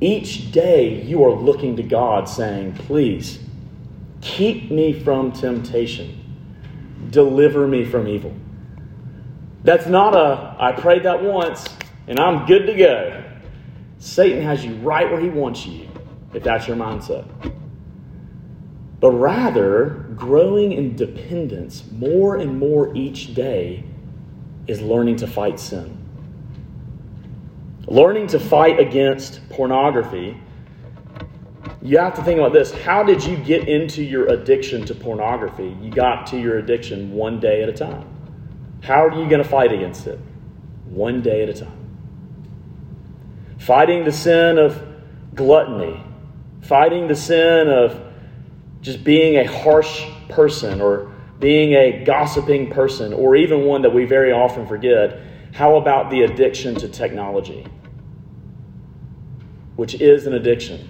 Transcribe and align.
Each 0.00 0.50
day 0.50 1.02
you 1.02 1.24
are 1.24 1.32
looking 1.32 1.76
to 1.76 1.82
God 1.84 2.28
saying, 2.28 2.74
Please, 2.74 3.38
keep 4.20 4.70
me 4.70 4.92
from 4.92 5.30
temptation, 5.30 6.18
deliver 7.10 7.68
me 7.68 7.84
from 7.84 8.08
evil. 8.08 8.34
That's 9.62 9.86
not 9.86 10.16
a, 10.16 10.56
I 10.58 10.72
prayed 10.72 11.04
that 11.04 11.22
once 11.22 11.64
and 12.08 12.18
I'm 12.18 12.46
good 12.46 12.66
to 12.66 12.74
go. 12.74 13.24
Satan 13.98 14.42
has 14.42 14.64
you 14.64 14.74
right 14.76 15.08
where 15.10 15.20
he 15.20 15.28
wants 15.28 15.66
you, 15.66 15.88
if 16.32 16.42
that's 16.42 16.66
your 16.66 16.76
mindset. 16.76 17.26
But 19.00 19.10
rather, 19.10 20.06
growing 20.16 20.72
in 20.72 20.96
dependence 20.96 21.84
more 21.92 22.36
and 22.36 22.58
more 22.58 22.96
each 22.96 23.34
day 23.34 23.84
is 24.68 24.80
learning 24.80 25.16
to 25.16 25.26
fight 25.26 25.58
sin. 25.58 25.96
Learning 27.86 28.26
to 28.28 28.38
fight 28.38 28.78
against 28.78 29.48
pornography, 29.48 30.38
you 31.80 31.96
have 31.98 32.14
to 32.14 32.22
think 32.22 32.38
about 32.38 32.52
this. 32.52 32.70
How 32.70 33.02
did 33.02 33.24
you 33.24 33.36
get 33.36 33.66
into 33.66 34.02
your 34.02 34.26
addiction 34.26 34.84
to 34.86 34.94
pornography? 34.94 35.74
You 35.80 35.90
got 35.90 36.26
to 36.28 36.38
your 36.38 36.58
addiction 36.58 37.12
one 37.12 37.40
day 37.40 37.62
at 37.62 37.68
a 37.68 37.72
time. 37.72 38.06
How 38.82 39.06
are 39.06 39.10
you 39.10 39.28
going 39.28 39.42
to 39.42 39.48
fight 39.48 39.72
against 39.72 40.06
it? 40.06 40.20
One 40.84 41.22
day 41.22 41.42
at 41.42 41.48
a 41.48 41.54
time. 41.54 41.72
Fighting 43.58 44.04
the 44.04 44.12
sin 44.12 44.58
of 44.58 44.82
gluttony, 45.34 46.02
fighting 46.60 47.08
the 47.08 47.16
sin 47.16 47.68
of 47.68 48.00
just 48.82 49.02
being 49.02 49.36
a 49.36 49.44
harsh 49.44 50.04
person 50.28 50.80
or 50.80 51.12
being 51.38 51.74
a 51.74 52.04
gossiping 52.04 52.70
person, 52.70 53.12
or 53.12 53.36
even 53.36 53.64
one 53.64 53.82
that 53.82 53.94
we 53.94 54.04
very 54.04 54.32
often 54.32 54.66
forget. 54.66 55.20
How 55.52 55.76
about 55.76 56.10
the 56.10 56.22
addiction 56.22 56.74
to 56.76 56.88
technology? 56.88 57.66
which 59.78 60.00
is 60.00 60.26
an 60.26 60.34
addiction, 60.34 60.88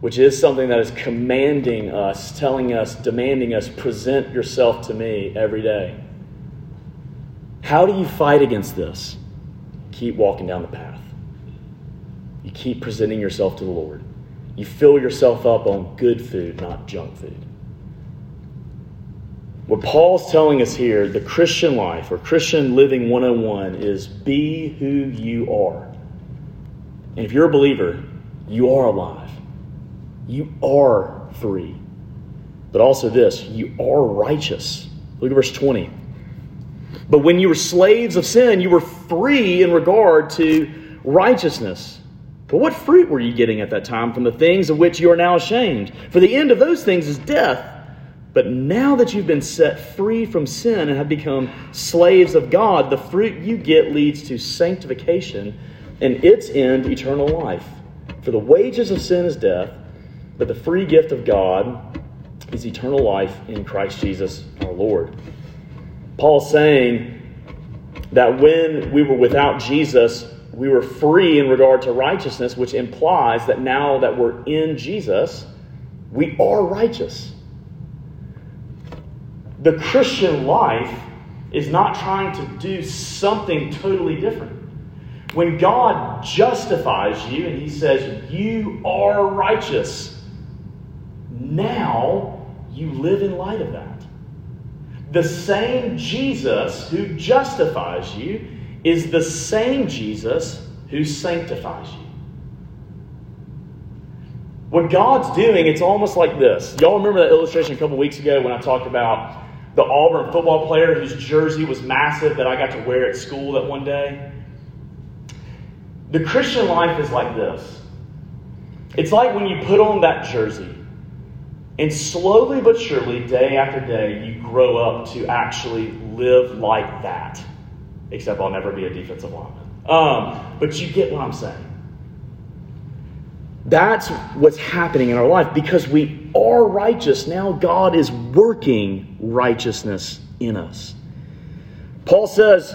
which 0.00 0.16
is 0.16 0.40
something 0.40 0.70
that 0.70 0.78
is 0.78 0.90
commanding 0.92 1.90
us, 1.90 2.36
telling 2.38 2.72
us, 2.72 2.94
demanding 2.94 3.52
us, 3.52 3.68
present 3.68 4.32
yourself 4.32 4.86
to 4.86 4.94
me 4.94 5.34
every 5.36 5.60
day. 5.60 5.94
How 7.60 7.84
do 7.84 7.92
you 7.92 8.06
fight 8.06 8.40
against 8.40 8.74
this? 8.74 9.18
Keep 9.92 10.16
walking 10.16 10.46
down 10.46 10.62
the 10.62 10.68
path. 10.68 10.98
You 12.42 12.50
keep 12.52 12.80
presenting 12.80 13.20
yourself 13.20 13.56
to 13.58 13.64
the 13.64 13.70
Lord. 13.70 14.02
You 14.56 14.64
fill 14.64 14.98
yourself 14.98 15.44
up 15.44 15.66
on 15.66 15.94
good 15.96 16.26
food, 16.26 16.58
not 16.58 16.88
junk 16.88 17.18
food. 17.18 17.45
What 19.66 19.82
Paul's 19.82 20.30
telling 20.30 20.62
us 20.62 20.74
here, 20.74 21.08
the 21.08 21.20
Christian 21.20 21.74
life 21.74 22.12
or 22.12 22.18
Christian 22.18 22.76
living 22.76 23.10
101, 23.10 23.74
is 23.74 24.06
be 24.06 24.68
who 24.78 24.86
you 24.86 25.52
are. 25.52 25.82
And 27.16 27.24
if 27.24 27.32
you're 27.32 27.48
a 27.48 27.52
believer, 27.52 28.02
you 28.48 28.72
are 28.72 28.86
alive. 28.86 29.30
You 30.28 30.52
are 30.62 31.28
free. 31.40 31.74
But 32.70 32.80
also 32.80 33.08
this, 33.08 33.42
you 33.44 33.74
are 33.80 34.04
righteous. 34.04 34.88
Look 35.18 35.32
at 35.32 35.34
verse 35.34 35.50
20. 35.50 35.90
But 37.10 37.20
when 37.20 37.40
you 37.40 37.48
were 37.48 37.54
slaves 37.54 38.14
of 38.14 38.24
sin, 38.24 38.60
you 38.60 38.70
were 38.70 38.80
free 38.80 39.62
in 39.62 39.72
regard 39.72 40.30
to 40.30 41.00
righteousness. 41.02 42.00
But 42.46 42.58
what 42.58 42.72
fruit 42.72 43.08
were 43.08 43.18
you 43.18 43.32
getting 43.32 43.60
at 43.60 43.70
that 43.70 43.84
time 43.84 44.12
from 44.12 44.22
the 44.22 44.32
things 44.32 44.70
of 44.70 44.78
which 44.78 45.00
you 45.00 45.10
are 45.10 45.16
now 45.16 45.34
ashamed? 45.34 45.92
For 46.10 46.20
the 46.20 46.36
end 46.36 46.52
of 46.52 46.60
those 46.60 46.84
things 46.84 47.08
is 47.08 47.18
death. 47.18 47.75
But 48.36 48.48
now 48.48 48.96
that 48.96 49.14
you've 49.14 49.26
been 49.26 49.40
set 49.40 49.80
free 49.96 50.26
from 50.26 50.46
sin 50.46 50.90
and 50.90 50.98
have 50.98 51.08
become 51.08 51.50
slaves 51.72 52.34
of 52.34 52.50
God, 52.50 52.90
the 52.90 52.98
fruit 52.98 53.42
you 53.42 53.56
get 53.56 53.94
leads 53.94 54.24
to 54.24 54.36
sanctification 54.36 55.58
and 56.02 56.22
its 56.22 56.50
end, 56.50 56.84
eternal 56.84 57.28
life. 57.28 57.64
For 58.20 58.32
the 58.32 58.38
wages 58.38 58.90
of 58.90 59.00
sin 59.00 59.24
is 59.24 59.36
death, 59.36 59.70
but 60.36 60.48
the 60.48 60.54
free 60.54 60.84
gift 60.84 61.12
of 61.12 61.24
God 61.24 61.98
is 62.52 62.66
eternal 62.66 62.98
life 62.98 63.34
in 63.48 63.64
Christ 63.64 64.02
Jesus 64.02 64.44
our 64.60 64.72
Lord. 64.72 65.16
Paul's 66.18 66.50
saying 66.50 67.18
that 68.12 68.38
when 68.38 68.92
we 68.92 69.02
were 69.02 69.16
without 69.16 69.62
Jesus, 69.62 70.30
we 70.52 70.68
were 70.68 70.82
free 70.82 71.38
in 71.38 71.48
regard 71.48 71.80
to 71.80 71.92
righteousness, 71.92 72.54
which 72.54 72.74
implies 72.74 73.46
that 73.46 73.62
now 73.62 73.98
that 74.00 74.14
we're 74.14 74.44
in 74.44 74.76
Jesus, 74.76 75.46
we 76.12 76.36
are 76.38 76.62
righteous. 76.62 77.32
The 79.66 79.78
Christian 79.78 80.46
life 80.46 80.96
is 81.50 81.66
not 81.66 81.96
trying 81.96 82.32
to 82.36 82.58
do 82.58 82.84
something 82.84 83.72
totally 83.72 84.14
different. 84.20 84.62
When 85.34 85.58
God 85.58 86.22
justifies 86.22 87.26
you 87.32 87.48
and 87.48 87.60
He 87.60 87.68
says, 87.68 88.30
You 88.30 88.80
are 88.84 89.26
righteous, 89.26 90.22
now 91.32 92.46
you 92.70 92.92
live 92.92 93.22
in 93.22 93.36
light 93.36 93.60
of 93.60 93.72
that. 93.72 94.04
The 95.10 95.24
same 95.24 95.98
Jesus 95.98 96.88
who 96.88 97.16
justifies 97.16 98.14
you 98.14 98.48
is 98.84 99.10
the 99.10 99.20
same 99.20 99.88
Jesus 99.88 100.64
who 100.90 101.04
sanctifies 101.04 101.92
you. 101.92 102.06
What 104.70 104.92
God's 104.92 105.34
doing, 105.34 105.66
it's 105.66 105.80
almost 105.80 106.16
like 106.16 106.38
this. 106.38 106.76
Y'all 106.80 106.98
remember 106.98 107.18
that 107.18 107.30
illustration 107.30 107.74
a 107.74 107.76
couple 107.76 107.96
weeks 107.96 108.20
ago 108.20 108.40
when 108.40 108.52
I 108.52 108.60
talked 108.60 108.86
about 108.86 109.45
the 109.76 109.84
Auburn 109.84 110.32
football 110.32 110.66
player 110.66 110.94
whose 110.94 111.14
jersey 111.16 111.64
was 111.64 111.82
massive 111.82 112.36
that 112.38 112.46
I 112.46 112.56
got 112.56 112.74
to 112.74 112.82
wear 112.82 113.08
at 113.08 113.16
school 113.16 113.52
that 113.52 113.64
one 113.66 113.84
day? 113.84 114.32
The 116.10 116.24
Christian 116.24 116.66
life 116.66 116.98
is 116.98 117.10
like 117.10 117.36
this 117.36 117.82
it's 118.96 119.12
like 119.12 119.34
when 119.34 119.46
you 119.46 119.62
put 119.64 119.78
on 119.78 120.00
that 120.00 120.24
jersey, 120.24 120.74
and 121.78 121.92
slowly 121.92 122.62
but 122.62 122.80
surely, 122.80 123.26
day 123.26 123.58
after 123.58 123.80
day, 123.80 124.26
you 124.26 124.40
grow 124.40 124.78
up 124.78 125.08
to 125.12 125.26
actually 125.26 125.92
live 125.92 126.58
like 126.58 127.02
that. 127.02 127.42
Except 128.10 128.40
I'll 128.40 128.50
never 128.50 128.72
be 128.72 128.86
a 128.86 128.90
defensive 128.90 129.32
lineman. 129.32 129.62
Um, 129.86 130.56
but 130.58 130.80
you 130.80 130.90
get 130.90 131.12
what 131.12 131.20
I'm 131.20 131.32
saying. 131.32 131.64
That's 133.66 134.08
what's 134.34 134.56
happening 134.56 135.10
in 135.10 135.16
our 135.16 135.26
life 135.26 135.52
because 135.52 135.88
we 135.88 136.30
are 136.34 136.64
righteous. 136.66 137.26
Now 137.26 137.52
God 137.52 137.96
is 137.96 138.10
working 138.10 139.15
righteousness 139.32 140.20
in 140.40 140.56
us. 140.56 140.94
Paul 142.04 142.26
says, 142.26 142.74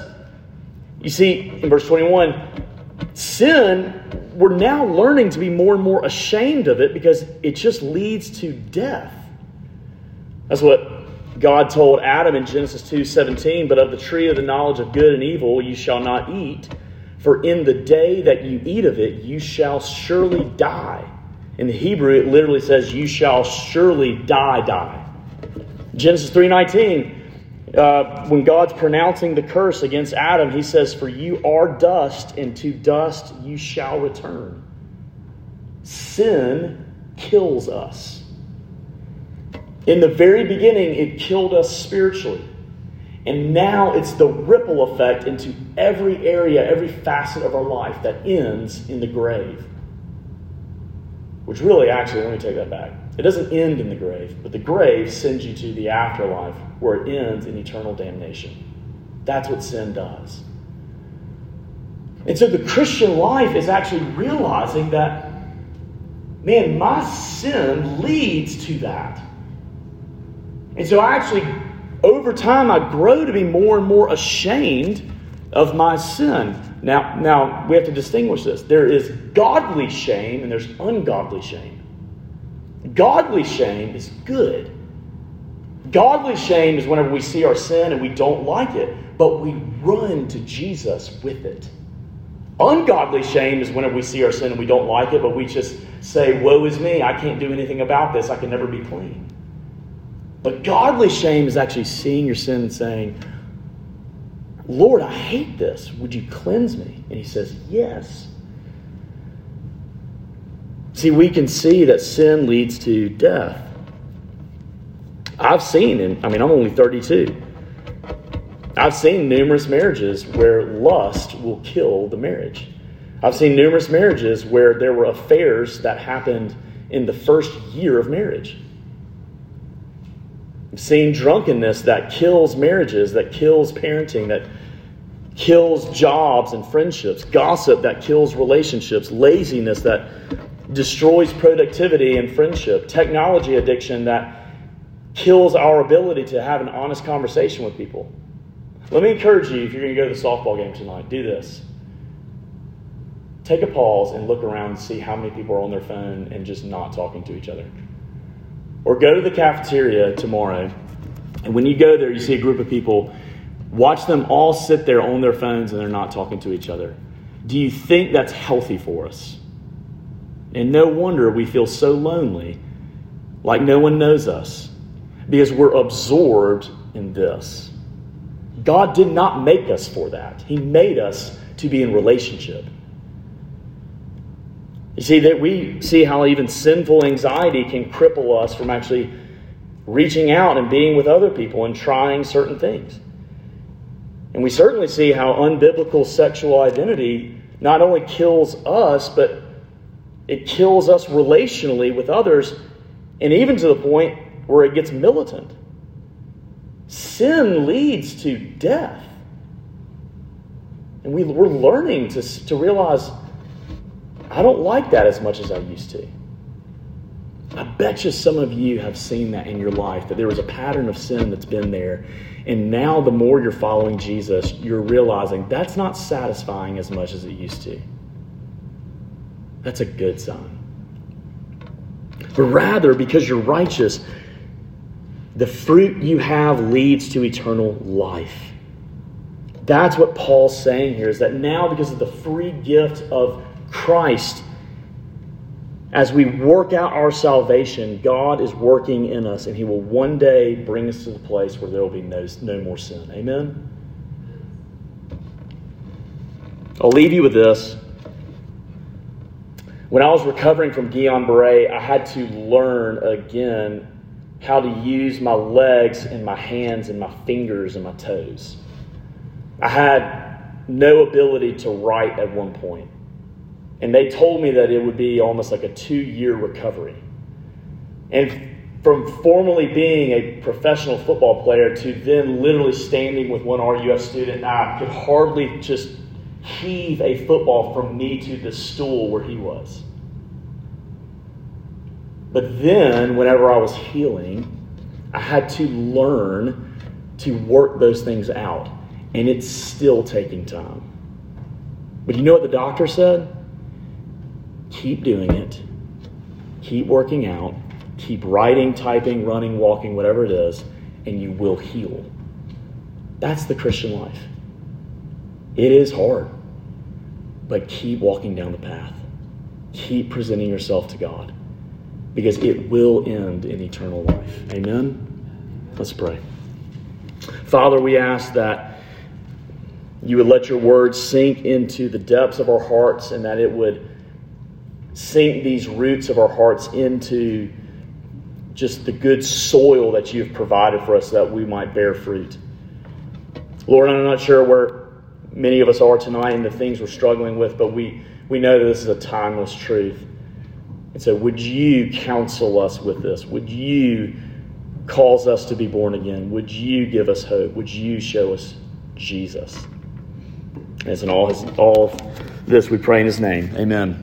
you 1.01 1.09
see, 1.09 1.49
in 1.61 1.69
verse 1.69 1.87
21, 1.87 2.63
sin, 3.13 4.31
we're 4.35 4.55
now 4.55 4.85
learning 4.85 5.29
to 5.31 5.39
be 5.39 5.49
more 5.49 5.75
and 5.75 5.83
more 5.83 6.05
ashamed 6.05 6.67
of 6.67 6.79
it 6.79 6.93
because 6.93 7.25
it 7.43 7.55
just 7.55 7.81
leads 7.81 8.39
to 8.41 8.53
death. 8.53 9.13
That's 10.47 10.61
what 10.61 11.01
God 11.39 11.69
told 11.69 12.01
Adam 12.01 12.35
in 12.35 12.45
Genesis 12.45 12.81
2:17, 12.83 13.67
"But 13.67 13.79
of 13.79 13.89
the 13.89 13.97
tree 13.97 14.27
of 14.27 14.35
the 14.35 14.41
knowledge 14.41 14.79
of 14.79 14.91
good 14.91 15.13
and 15.13 15.23
evil 15.23 15.61
you 15.61 15.75
shall 15.75 15.99
not 15.99 16.29
eat, 16.29 16.69
for 17.17 17.41
in 17.41 17.63
the 17.63 17.73
day 17.73 18.21
that 18.21 18.43
you 18.43 18.61
eat 18.65 18.85
of 18.85 18.99
it 18.99 19.23
you 19.23 19.39
shall 19.39 19.79
surely 19.79 20.45
die." 20.57 21.03
In 21.57 21.67
the 21.67 21.73
Hebrew 21.73 22.13
it 22.13 22.27
literally 22.27 22.59
says 22.59 22.93
you 22.93 23.07
shall 23.07 23.43
surely 23.43 24.15
die 24.25 24.61
die. 24.61 25.00
Genesis 25.95 26.29
3:19 26.29 27.21
uh, 27.75 28.27
when 28.27 28.43
God's 28.43 28.73
pronouncing 28.73 29.35
the 29.35 29.43
curse 29.43 29.83
against 29.83 30.13
Adam, 30.13 30.51
he 30.51 30.61
says, 30.61 30.93
For 30.93 31.07
you 31.07 31.41
are 31.45 31.77
dust, 31.77 32.37
and 32.37 32.55
to 32.57 32.73
dust 32.73 33.33
you 33.41 33.57
shall 33.57 33.99
return. 33.99 34.63
Sin 35.83 36.85
kills 37.15 37.69
us. 37.69 38.23
In 39.87 39.99
the 39.99 40.09
very 40.09 40.43
beginning, 40.43 40.95
it 40.95 41.17
killed 41.19 41.53
us 41.53 41.75
spiritually. 41.75 42.43
And 43.25 43.53
now 43.53 43.93
it's 43.93 44.13
the 44.13 44.27
ripple 44.27 44.93
effect 44.93 45.25
into 45.25 45.53
every 45.77 46.27
area, 46.27 46.69
every 46.69 46.87
facet 46.87 47.43
of 47.43 47.55
our 47.55 47.63
life 47.63 48.01
that 48.03 48.27
ends 48.27 48.89
in 48.89 48.99
the 48.99 49.07
grave. 49.07 49.63
Which 51.45 51.61
really, 51.61 51.89
actually, 51.89 52.23
let 52.23 52.33
me 52.33 52.37
take 52.37 52.55
that 52.55 52.69
back. 52.69 52.91
It 53.21 53.23
doesn't 53.23 53.53
end 53.53 53.79
in 53.79 53.87
the 53.87 53.95
grave, 53.95 54.35
but 54.41 54.51
the 54.51 54.57
grave 54.57 55.13
sends 55.13 55.45
you 55.45 55.53
to 55.53 55.73
the 55.73 55.89
afterlife 55.89 56.55
where 56.79 57.05
it 57.05 57.15
ends 57.15 57.45
in 57.45 57.55
eternal 57.55 57.93
damnation. 57.93 59.21
That's 59.25 59.47
what 59.47 59.61
sin 59.61 59.93
does. 59.93 60.41
And 62.25 62.35
so 62.35 62.47
the 62.47 62.67
Christian 62.67 63.19
life 63.19 63.55
is 63.55 63.69
actually 63.69 64.01
realizing 64.13 64.89
that, 64.89 65.29
man, 66.43 66.79
my 66.79 67.05
sin 67.11 68.01
leads 68.01 68.65
to 68.65 68.79
that. 68.79 69.21
And 70.75 70.87
so 70.87 70.99
I 70.99 71.13
actually, 71.13 71.45
over 72.03 72.33
time, 72.33 72.71
I 72.71 72.79
grow 72.89 73.23
to 73.23 73.31
be 73.31 73.43
more 73.43 73.77
and 73.77 73.85
more 73.85 74.11
ashamed 74.11 75.13
of 75.53 75.75
my 75.75 75.95
sin. 75.95 76.59
Now, 76.81 77.19
now 77.19 77.67
we 77.67 77.75
have 77.75 77.85
to 77.85 77.91
distinguish 77.91 78.45
this. 78.45 78.63
There 78.63 78.87
is 78.87 79.11
godly 79.35 79.91
shame 79.91 80.41
and 80.41 80.51
there's 80.51 80.71
ungodly 80.79 81.43
shame. 81.43 81.80
Godly 82.93 83.43
shame 83.43 83.95
is 83.95 84.09
good. 84.25 84.71
Godly 85.91 86.35
shame 86.35 86.77
is 86.77 86.87
whenever 86.87 87.09
we 87.09 87.21
see 87.21 87.43
our 87.43 87.55
sin 87.55 87.91
and 87.91 88.01
we 88.01 88.09
don't 88.09 88.45
like 88.45 88.75
it, 88.75 88.95
but 89.17 89.39
we 89.39 89.53
run 89.81 90.27
to 90.29 90.39
Jesus 90.41 91.21
with 91.21 91.45
it. 91.45 91.69
Ungodly 92.59 93.23
shame 93.23 93.61
is 93.61 93.71
whenever 93.71 93.95
we 93.95 94.01
see 94.01 94.23
our 94.23 94.31
sin 94.31 94.51
and 94.51 94.59
we 94.59 94.65
don't 94.65 94.87
like 94.87 95.13
it, 95.13 95.21
but 95.21 95.35
we 95.35 95.45
just 95.45 95.77
say, 96.01 96.41
Woe 96.41 96.63
is 96.65 96.79
me, 96.79 97.01
I 97.01 97.13
can't 97.19 97.39
do 97.39 97.51
anything 97.51 97.81
about 97.81 98.13
this, 98.13 98.29
I 98.29 98.35
can 98.37 98.49
never 98.49 98.67
be 98.67 98.81
clean. 98.85 99.27
But 100.43 100.63
godly 100.63 101.09
shame 101.09 101.47
is 101.47 101.57
actually 101.57 101.83
seeing 101.85 102.25
your 102.25 102.35
sin 102.35 102.61
and 102.61 102.73
saying, 102.73 103.21
Lord, 104.67 105.01
I 105.01 105.11
hate 105.11 105.57
this. 105.57 105.91
Would 105.93 106.13
you 106.13 106.27
cleanse 106.29 106.77
me? 106.77 107.03
And 107.09 107.17
he 107.17 107.23
says, 107.23 107.55
Yes. 107.69 108.27
See, 111.01 111.09
we 111.09 111.29
can 111.29 111.47
see 111.47 111.83
that 111.85 111.99
sin 111.99 112.45
leads 112.45 112.77
to 112.77 113.09
death. 113.09 113.59
I've 115.39 115.63
seen, 115.63 115.99
and 115.99 116.23
I 116.23 116.29
mean, 116.29 116.43
I'm 116.43 116.51
only 116.51 116.69
32. 116.69 117.35
I've 118.77 118.93
seen 118.93 119.27
numerous 119.27 119.65
marriages 119.65 120.27
where 120.27 120.63
lust 120.63 121.41
will 121.41 121.59
kill 121.61 122.07
the 122.07 122.17
marriage. 122.17 122.67
I've 123.23 123.33
seen 123.33 123.55
numerous 123.55 123.89
marriages 123.89 124.45
where 124.45 124.75
there 124.75 124.93
were 124.93 125.05
affairs 125.05 125.81
that 125.81 125.97
happened 125.97 126.55
in 126.91 127.07
the 127.07 127.13
first 127.13 127.51
year 127.71 127.97
of 127.97 128.07
marriage. 128.07 128.59
I've 130.71 130.79
seen 130.79 131.13
drunkenness 131.13 131.81
that 131.81 132.11
kills 132.11 132.55
marriages, 132.55 133.11
that 133.13 133.31
kills 133.31 133.73
parenting, 133.73 134.27
that 134.27 134.47
kills 135.35 135.89
jobs 135.97 136.53
and 136.53 136.63
friendships, 136.63 137.23
gossip 137.23 137.81
that 137.81 138.03
kills 138.03 138.35
relationships, 138.35 139.09
laziness 139.09 139.81
that 139.81 140.07
destroys 140.73 141.33
productivity 141.33 142.17
and 142.17 142.31
friendship, 142.31 142.87
technology 142.87 143.55
addiction 143.55 144.05
that 144.05 144.47
kills 145.13 145.55
our 145.55 145.81
ability 145.81 146.23
to 146.25 146.41
have 146.41 146.61
an 146.61 146.69
honest 146.69 147.03
conversation 147.03 147.65
with 147.65 147.75
people. 147.75 148.11
Let 148.89 149.03
me 149.03 149.11
encourage 149.11 149.49
you 149.49 149.63
if 149.63 149.73
you're 149.73 149.81
going 149.81 149.95
to 149.95 150.01
go 150.01 150.09
to 150.09 150.15
the 150.15 150.21
softball 150.21 150.57
game 150.57 150.73
tonight, 150.73 151.09
do 151.09 151.23
this. 151.23 151.61
Take 153.43 153.63
a 153.63 153.67
pause 153.67 154.13
and 154.13 154.27
look 154.27 154.43
around 154.43 154.71
and 154.71 154.79
see 154.79 154.99
how 154.99 155.15
many 155.15 155.31
people 155.31 155.55
are 155.55 155.61
on 155.61 155.71
their 155.71 155.81
phone 155.81 156.31
and 156.31 156.45
just 156.45 156.63
not 156.63 156.93
talking 156.93 157.23
to 157.23 157.35
each 157.35 157.49
other. 157.49 157.69
Or 158.85 158.97
go 158.97 159.13
to 159.13 159.21
the 159.21 159.31
cafeteria 159.31 160.15
tomorrow, 160.15 160.71
and 161.43 161.53
when 161.53 161.65
you 161.65 161.75
go 161.75 161.97
there, 161.97 162.11
you 162.11 162.19
see 162.19 162.33
a 162.33 162.41
group 162.41 162.59
of 162.59 162.69
people. 162.69 163.13
Watch 163.71 164.05
them 164.05 164.25
all 164.29 164.53
sit 164.53 164.85
there 164.85 165.01
on 165.01 165.21
their 165.21 165.33
phones 165.33 165.71
and 165.71 165.81
they're 165.81 165.89
not 165.89 166.11
talking 166.11 166.39
to 166.41 166.53
each 166.53 166.69
other. 166.69 166.95
Do 167.47 167.57
you 167.57 167.71
think 167.71 168.13
that's 168.13 168.31
healthy 168.31 168.77
for 168.77 169.07
us? 169.07 169.37
And 170.53 170.71
no 170.71 170.87
wonder 170.87 171.29
we 171.29 171.45
feel 171.45 171.65
so 171.65 171.91
lonely, 171.91 172.59
like 173.43 173.61
no 173.61 173.79
one 173.79 173.97
knows 173.97 174.27
us 174.27 174.69
because 175.29 175.51
we're 175.51 175.73
absorbed 175.73 176.69
in 176.93 177.13
this. 177.13 177.71
God 178.63 178.93
did 178.93 179.07
not 179.07 179.43
make 179.43 179.69
us 179.69 179.87
for 179.87 180.09
that, 180.09 180.41
He 180.41 180.57
made 180.57 180.99
us 180.99 181.37
to 181.57 181.69
be 181.69 181.83
in 181.83 181.93
relationship. 181.93 182.65
You 184.95 185.03
see, 185.03 185.19
that 185.21 185.39
we 185.39 185.81
see 185.81 186.03
how 186.03 186.25
even 186.25 186.47
sinful 186.47 187.05
anxiety 187.05 187.63
can 187.63 187.85
cripple 187.85 188.43
us 188.43 188.53
from 188.53 188.69
actually 188.69 189.11
reaching 189.87 190.31
out 190.31 190.57
and 190.57 190.69
being 190.69 190.95
with 190.95 191.07
other 191.07 191.29
people 191.29 191.65
and 191.65 191.75
trying 191.75 192.23
certain 192.23 192.59
things. 192.59 192.99
And 194.33 194.43
we 194.43 194.49
certainly 194.49 194.87
see 194.87 195.11
how 195.11 195.33
unbiblical 195.33 196.05
sexual 196.05 196.61
identity 196.61 197.41
not 197.59 197.81
only 197.81 198.01
kills 198.01 198.55
us, 198.65 199.09
but 199.09 199.41
it 200.31 200.47
kills 200.47 200.87
us 200.87 201.07
relationally 201.07 201.93
with 201.93 202.09
others, 202.09 202.55
and 203.19 203.33
even 203.33 203.57
to 203.57 203.67
the 203.67 203.75
point 203.75 204.17
where 204.47 204.63
it 204.63 204.73
gets 204.73 204.89
militant. 204.89 205.51
Sin 206.87 207.65
leads 207.65 208.23
to 208.23 208.37
death. 208.37 209.03
And 211.03 211.11
we, 211.11 211.25
we're 211.25 211.49
learning 211.49 212.07
to, 212.09 212.21
to 212.45 212.55
realize 212.55 213.11
I 214.29 214.41
don't 214.41 214.59
like 214.59 214.89
that 214.91 215.05
as 215.05 215.19
much 215.19 215.41
as 215.41 215.51
I 215.51 215.57
used 215.57 215.89
to. 215.91 216.07
I 217.57 217.63
bet 217.63 218.05
you 218.05 218.11
some 218.11 218.37
of 218.37 218.53
you 218.53 218.79
have 218.79 218.97
seen 218.97 219.31
that 219.31 219.47
in 219.47 219.59
your 219.59 219.71
life, 219.71 220.07
that 220.07 220.15
there 220.15 220.27
was 220.27 220.39
a 220.39 220.43
pattern 220.43 220.87
of 220.87 220.97
sin 220.97 221.29
that's 221.29 221.43
been 221.43 221.71
there. 221.71 222.05
And 222.47 222.71
now, 222.71 223.01
the 223.01 223.11
more 223.11 223.41
you're 223.41 223.51
following 223.51 223.97
Jesus, 223.97 224.53
you're 224.53 224.79
realizing 224.79 225.49
that's 225.49 225.75
not 225.75 225.97
satisfying 225.97 226.77
as 226.77 226.89
much 226.89 227.11
as 227.11 227.25
it 227.25 227.33
used 227.33 227.63
to. 227.63 227.81
That's 229.61 229.79
a 229.79 229.85
good 229.85 230.19
sign. 230.19 230.57
But 232.35 232.43
rather, 232.43 232.93
because 232.93 233.27
you're 233.27 233.39
righteous, 233.39 234.03
the 235.35 235.47
fruit 235.47 236.01
you 236.01 236.17
have 236.17 236.59
leads 236.59 237.09
to 237.09 237.23
eternal 237.23 237.73
life. 237.83 238.51
That's 239.65 239.97
what 239.97 240.15
Paul's 240.15 240.61
saying 240.61 240.95
here 240.95 241.09
is 241.09 241.19
that 241.19 241.33
now, 241.33 241.67
because 241.67 241.91
of 241.91 241.99
the 241.99 242.07
free 242.07 242.51
gift 242.51 243.03
of 243.11 243.43
Christ, 243.69 244.43
as 245.93 246.13
we 246.13 246.25
work 246.25 246.73
out 246.73 246.93
our 246.93 247.11
salvation, 247.11 247.99
God 248.01 248.41
is 248.41 248.53
working 248.53 249.07
in 249.07 249.27
us, 249.27 249.47
and 249.47 249.55
He 249.55 249.63
will 249.63 249.81
one 249.81 250.17
day 250.17 250.55
bring 250.55 250.87
us 250.89 251.03
to 251.03 251.11
the 251.11 251.19
place 251.19 251.59
where 251.59 251.69
there 251.69 251.81
will 251.81 251.89
be 251.89 252.01
no, 252.01 252.25
no 252.41 252.61
more 252.61 252.77
sin. 252.77 253.09
Amen? 253.11 253.67
I'll 256.79 256.89
leave 256.89 257.13
you 257.13 257.21
with 257.21 257.33
this. 257.33 257.75
When 259.91 260.01
I 260.01 260.09
was 260.09 260.25
recovering 260.25 260.71
from 260.71 260.89
Guillain 260.89 261.27
Barre, 261.27 261.67
I 261.67 261.77
had 261.77 262.05
to 262.13 262.25
learn 262.27 263.03
again 263.03 263.85
how 264.39 264.61
to 264.61 264.69
use 264.69 265.19
my 265.19 265.33
legs 265.33 266.05
and 266.05 266.23
my 266.23 266.37
hands 266.37 266.87
and 266.87 266.97
my 266.97 267.13
fingers 267.25 267.75
and 267.75 267.83
my 267.83 267.91
toes. 267.91 268.55
I 269.61 269.67
had 269.67 270.69
no 270.69 271.05
ability 271.05 271.55
to 271.55 271.71
write 271.71 272.17
at 272.19 272.31
one 272.31 272.53
point. 272.53 272.89
And 273.81 273.93
they 273.93 274.09
told 274.09 274.41
me 274.41 274.51
that 274.51 274.71
it 274.71 274.81
would 274.81 274.95
be 274.95 275.19
almost 275.19 275.51
like 275.51 275.63
a 275.63 275.73
two 275.73 275.99
year 275.99 276.37
recovery. 276.37 276.95
And 278.11 278.49
from 278.83 279.11
formerly 279.21 279.67
being 279.73 280.11
a 280.11 280.41
professional 280.41 280.99
football 280.99 281.43
player 281.43 281.75
to 281.75 281.91
then 281.91 282.41
literally 282.41 282.71
standing 282.71 283.27
with 283.27 283.41
one 283.41 283.59
RUF 283.59 283.99
student, 283.99 284.45
I 284.45 284.79
could 284.79 284.87
hardly 284.87 285.59
just 285.59 285.89
heave 286.41 287.01
a 287.01 287.25
football 287.25 287.73
from 287.73 287.97
me 287.97 288.19
to 288.21 288.37
the 288.37 288.51
stool 288.51 289.09
where 289.09 289.23
he 289.23 289.37
was. 289.37 289.83
But 292.31 292.61
then, 292.61 293.17
whenever 293.17 293.51
I 293.51 293.57
was 293.57 293.75
healing, 293.75 294.57
I 295.13 295.19
had 295.19 295.49
to 295.49 295.67
learn 295.67 296.73
to 297.19 297.37
work 297.37 297.79
those 297.79 298.03
things 298.03 298.29
out. 298.29 298.69
And 299.13 299.27
it's 299.27 299.47
still 299.47 300.03
taking 300.03 300.45
time. 300.45 300.81
But 302.05 302.15
you 302.15 302.23
know 302.23 302.33
what 302.33 302.43
the 302.43 302.47
doctor 302.47 302.87
said? 302.87 303.35
Keep 304.69 305.03
doing 305.03 305.31
it. 305.31 305.61
Keep 306.61 306.87
working 306.87 307.25
out. 307.25 307.53
Keep 307.97 308.21
writing, 308.23 308.73
typing, 308.73 309.25
running, 309.25 309.59
walking, 309.59 309.95
whatever 309.95 310.25
it 310.25 310.31
is, 310.31 310.63
and 311.05 311.21
you 311.21 311.31
will 311.33 311.57
heal. 311.57 312.03
That's 313.19 313.45
the 313.45 313.53
Christian 313.53 313.99
life. 313.99 314.17
It 315.55 315.71
is 315.71 315.91
hard, 315.91 316.29
but 317.47 317.67
keep 317.67 317.99
walking 317.99 318.35
down 318.35 318.51
the 318.51 318.57
path. 318.57 318.93
Keep 319.73 320.09
presenting 320.09 320.49
yourself 320.49 320.87
to 320.89 320.97
God 320.97 321.33
because 322.13 322.37
it 322.37 322.69
will 322.69 323.07
end 323.07 323.45
in 323.45 323.61
eternal 323.61 324.03
life. 324.03 324.53
Amen? 324.53 325.71
Let's 325.77 325.93
pray. 325.93 326.19
Father, 327.45 327.79
we 327.79 327.97
ask 327.97 328.33
that 328.33 328.79
you 330.03 330.17
would 330.17 330.27
let 330.27 330.49
your 330.49 330.57
words 330.57 331.01
sink 331.01 331.45
into 331.45 331.87
the 331.87 331.99
depths 331.99 332.39
of 332.39 332.49
our 332.49 332.59
hearts 332.59 333.11
and 333.11 333.23
that 333.23 333.37
it 333.37 333.51
would 333.51 333.87
sink 334.93 335.43
these 335.43 335.67
roots 335.67 336.09
of 336.09 336.17
our 336.17 336.27
hearts 336.27 336.67
into 336.67 337.51
just 338.53 338.85
the 338.85 338.91
good 338.91 339.23
soil 339.23 339.91
that 339.91 340.13
you've 340.13 340.33
provided 340.33 340.81
for 340.83 340.95
us 340.95 341.11
that 341.11 341.29
we 341.29 341.45
might 341.45 341.73
bear 341.73 341.93
fruit. 341.93 342.37
Lord, 343.67 343.89
I'm 343.89 344.03
not 344.03 344.19
sure 344.19 344.43
where 344.43 344.80
many 345.33 345.59
of 345.59 345.69
us 345.69 345.81
are 345.81 345.97
tonight 345.97 346.33
and 346.33 346.45
the 346.45 346.51
things 346.51 346.79
we're 346.79 346.87
struggling 346.87 347.37
with, 347.37 347.57
but 347.57 347.73
we, 347.73 348.03
we 348.29 348.39
know 348.39 348.59
that 348.59 348.65
this 348.65 348.79
is 348.79 348.87
a 348.87 348.99
timeless 348.99 349.53
truth. 349.53 350.05
And 350.93 351.01
so, 351.01 351.15
would 351.15 351.39
you 351.39 351.89
counsel 351.89 352.59
us 352.59 352.81
with 352.81 353.01
this? 353.01 353.25
Would 353.25 353.49
you 353.49 354.13
cause 354.87 355.27
us 355.27 355.45
to 355.45 355.55
be 355.55 355.67
born 355.67 355.93
again? 355.93 356.29
Would 356.31 356.51
you 356.51 356.85
give 356.85 357.07
us 357.07 357.23
hope? 357.23 357.53
Would 357.53 357.69
you 357.69 357.99
show 357.99 358.33
us 358.33 358.55
Jesus? 358.95 359.65
As 360.85 361.03
in 361.03 361.09
all, 361.09 361.27
his, 361.27 361.43
all 361.57 361.95
this, 362.45 362.69
we 362.69 362.77
pray 362.77 362.99
in 362.99 363.05
his 363.05 363.19
name. 363.19 363.49
Amen. 363.55 363.99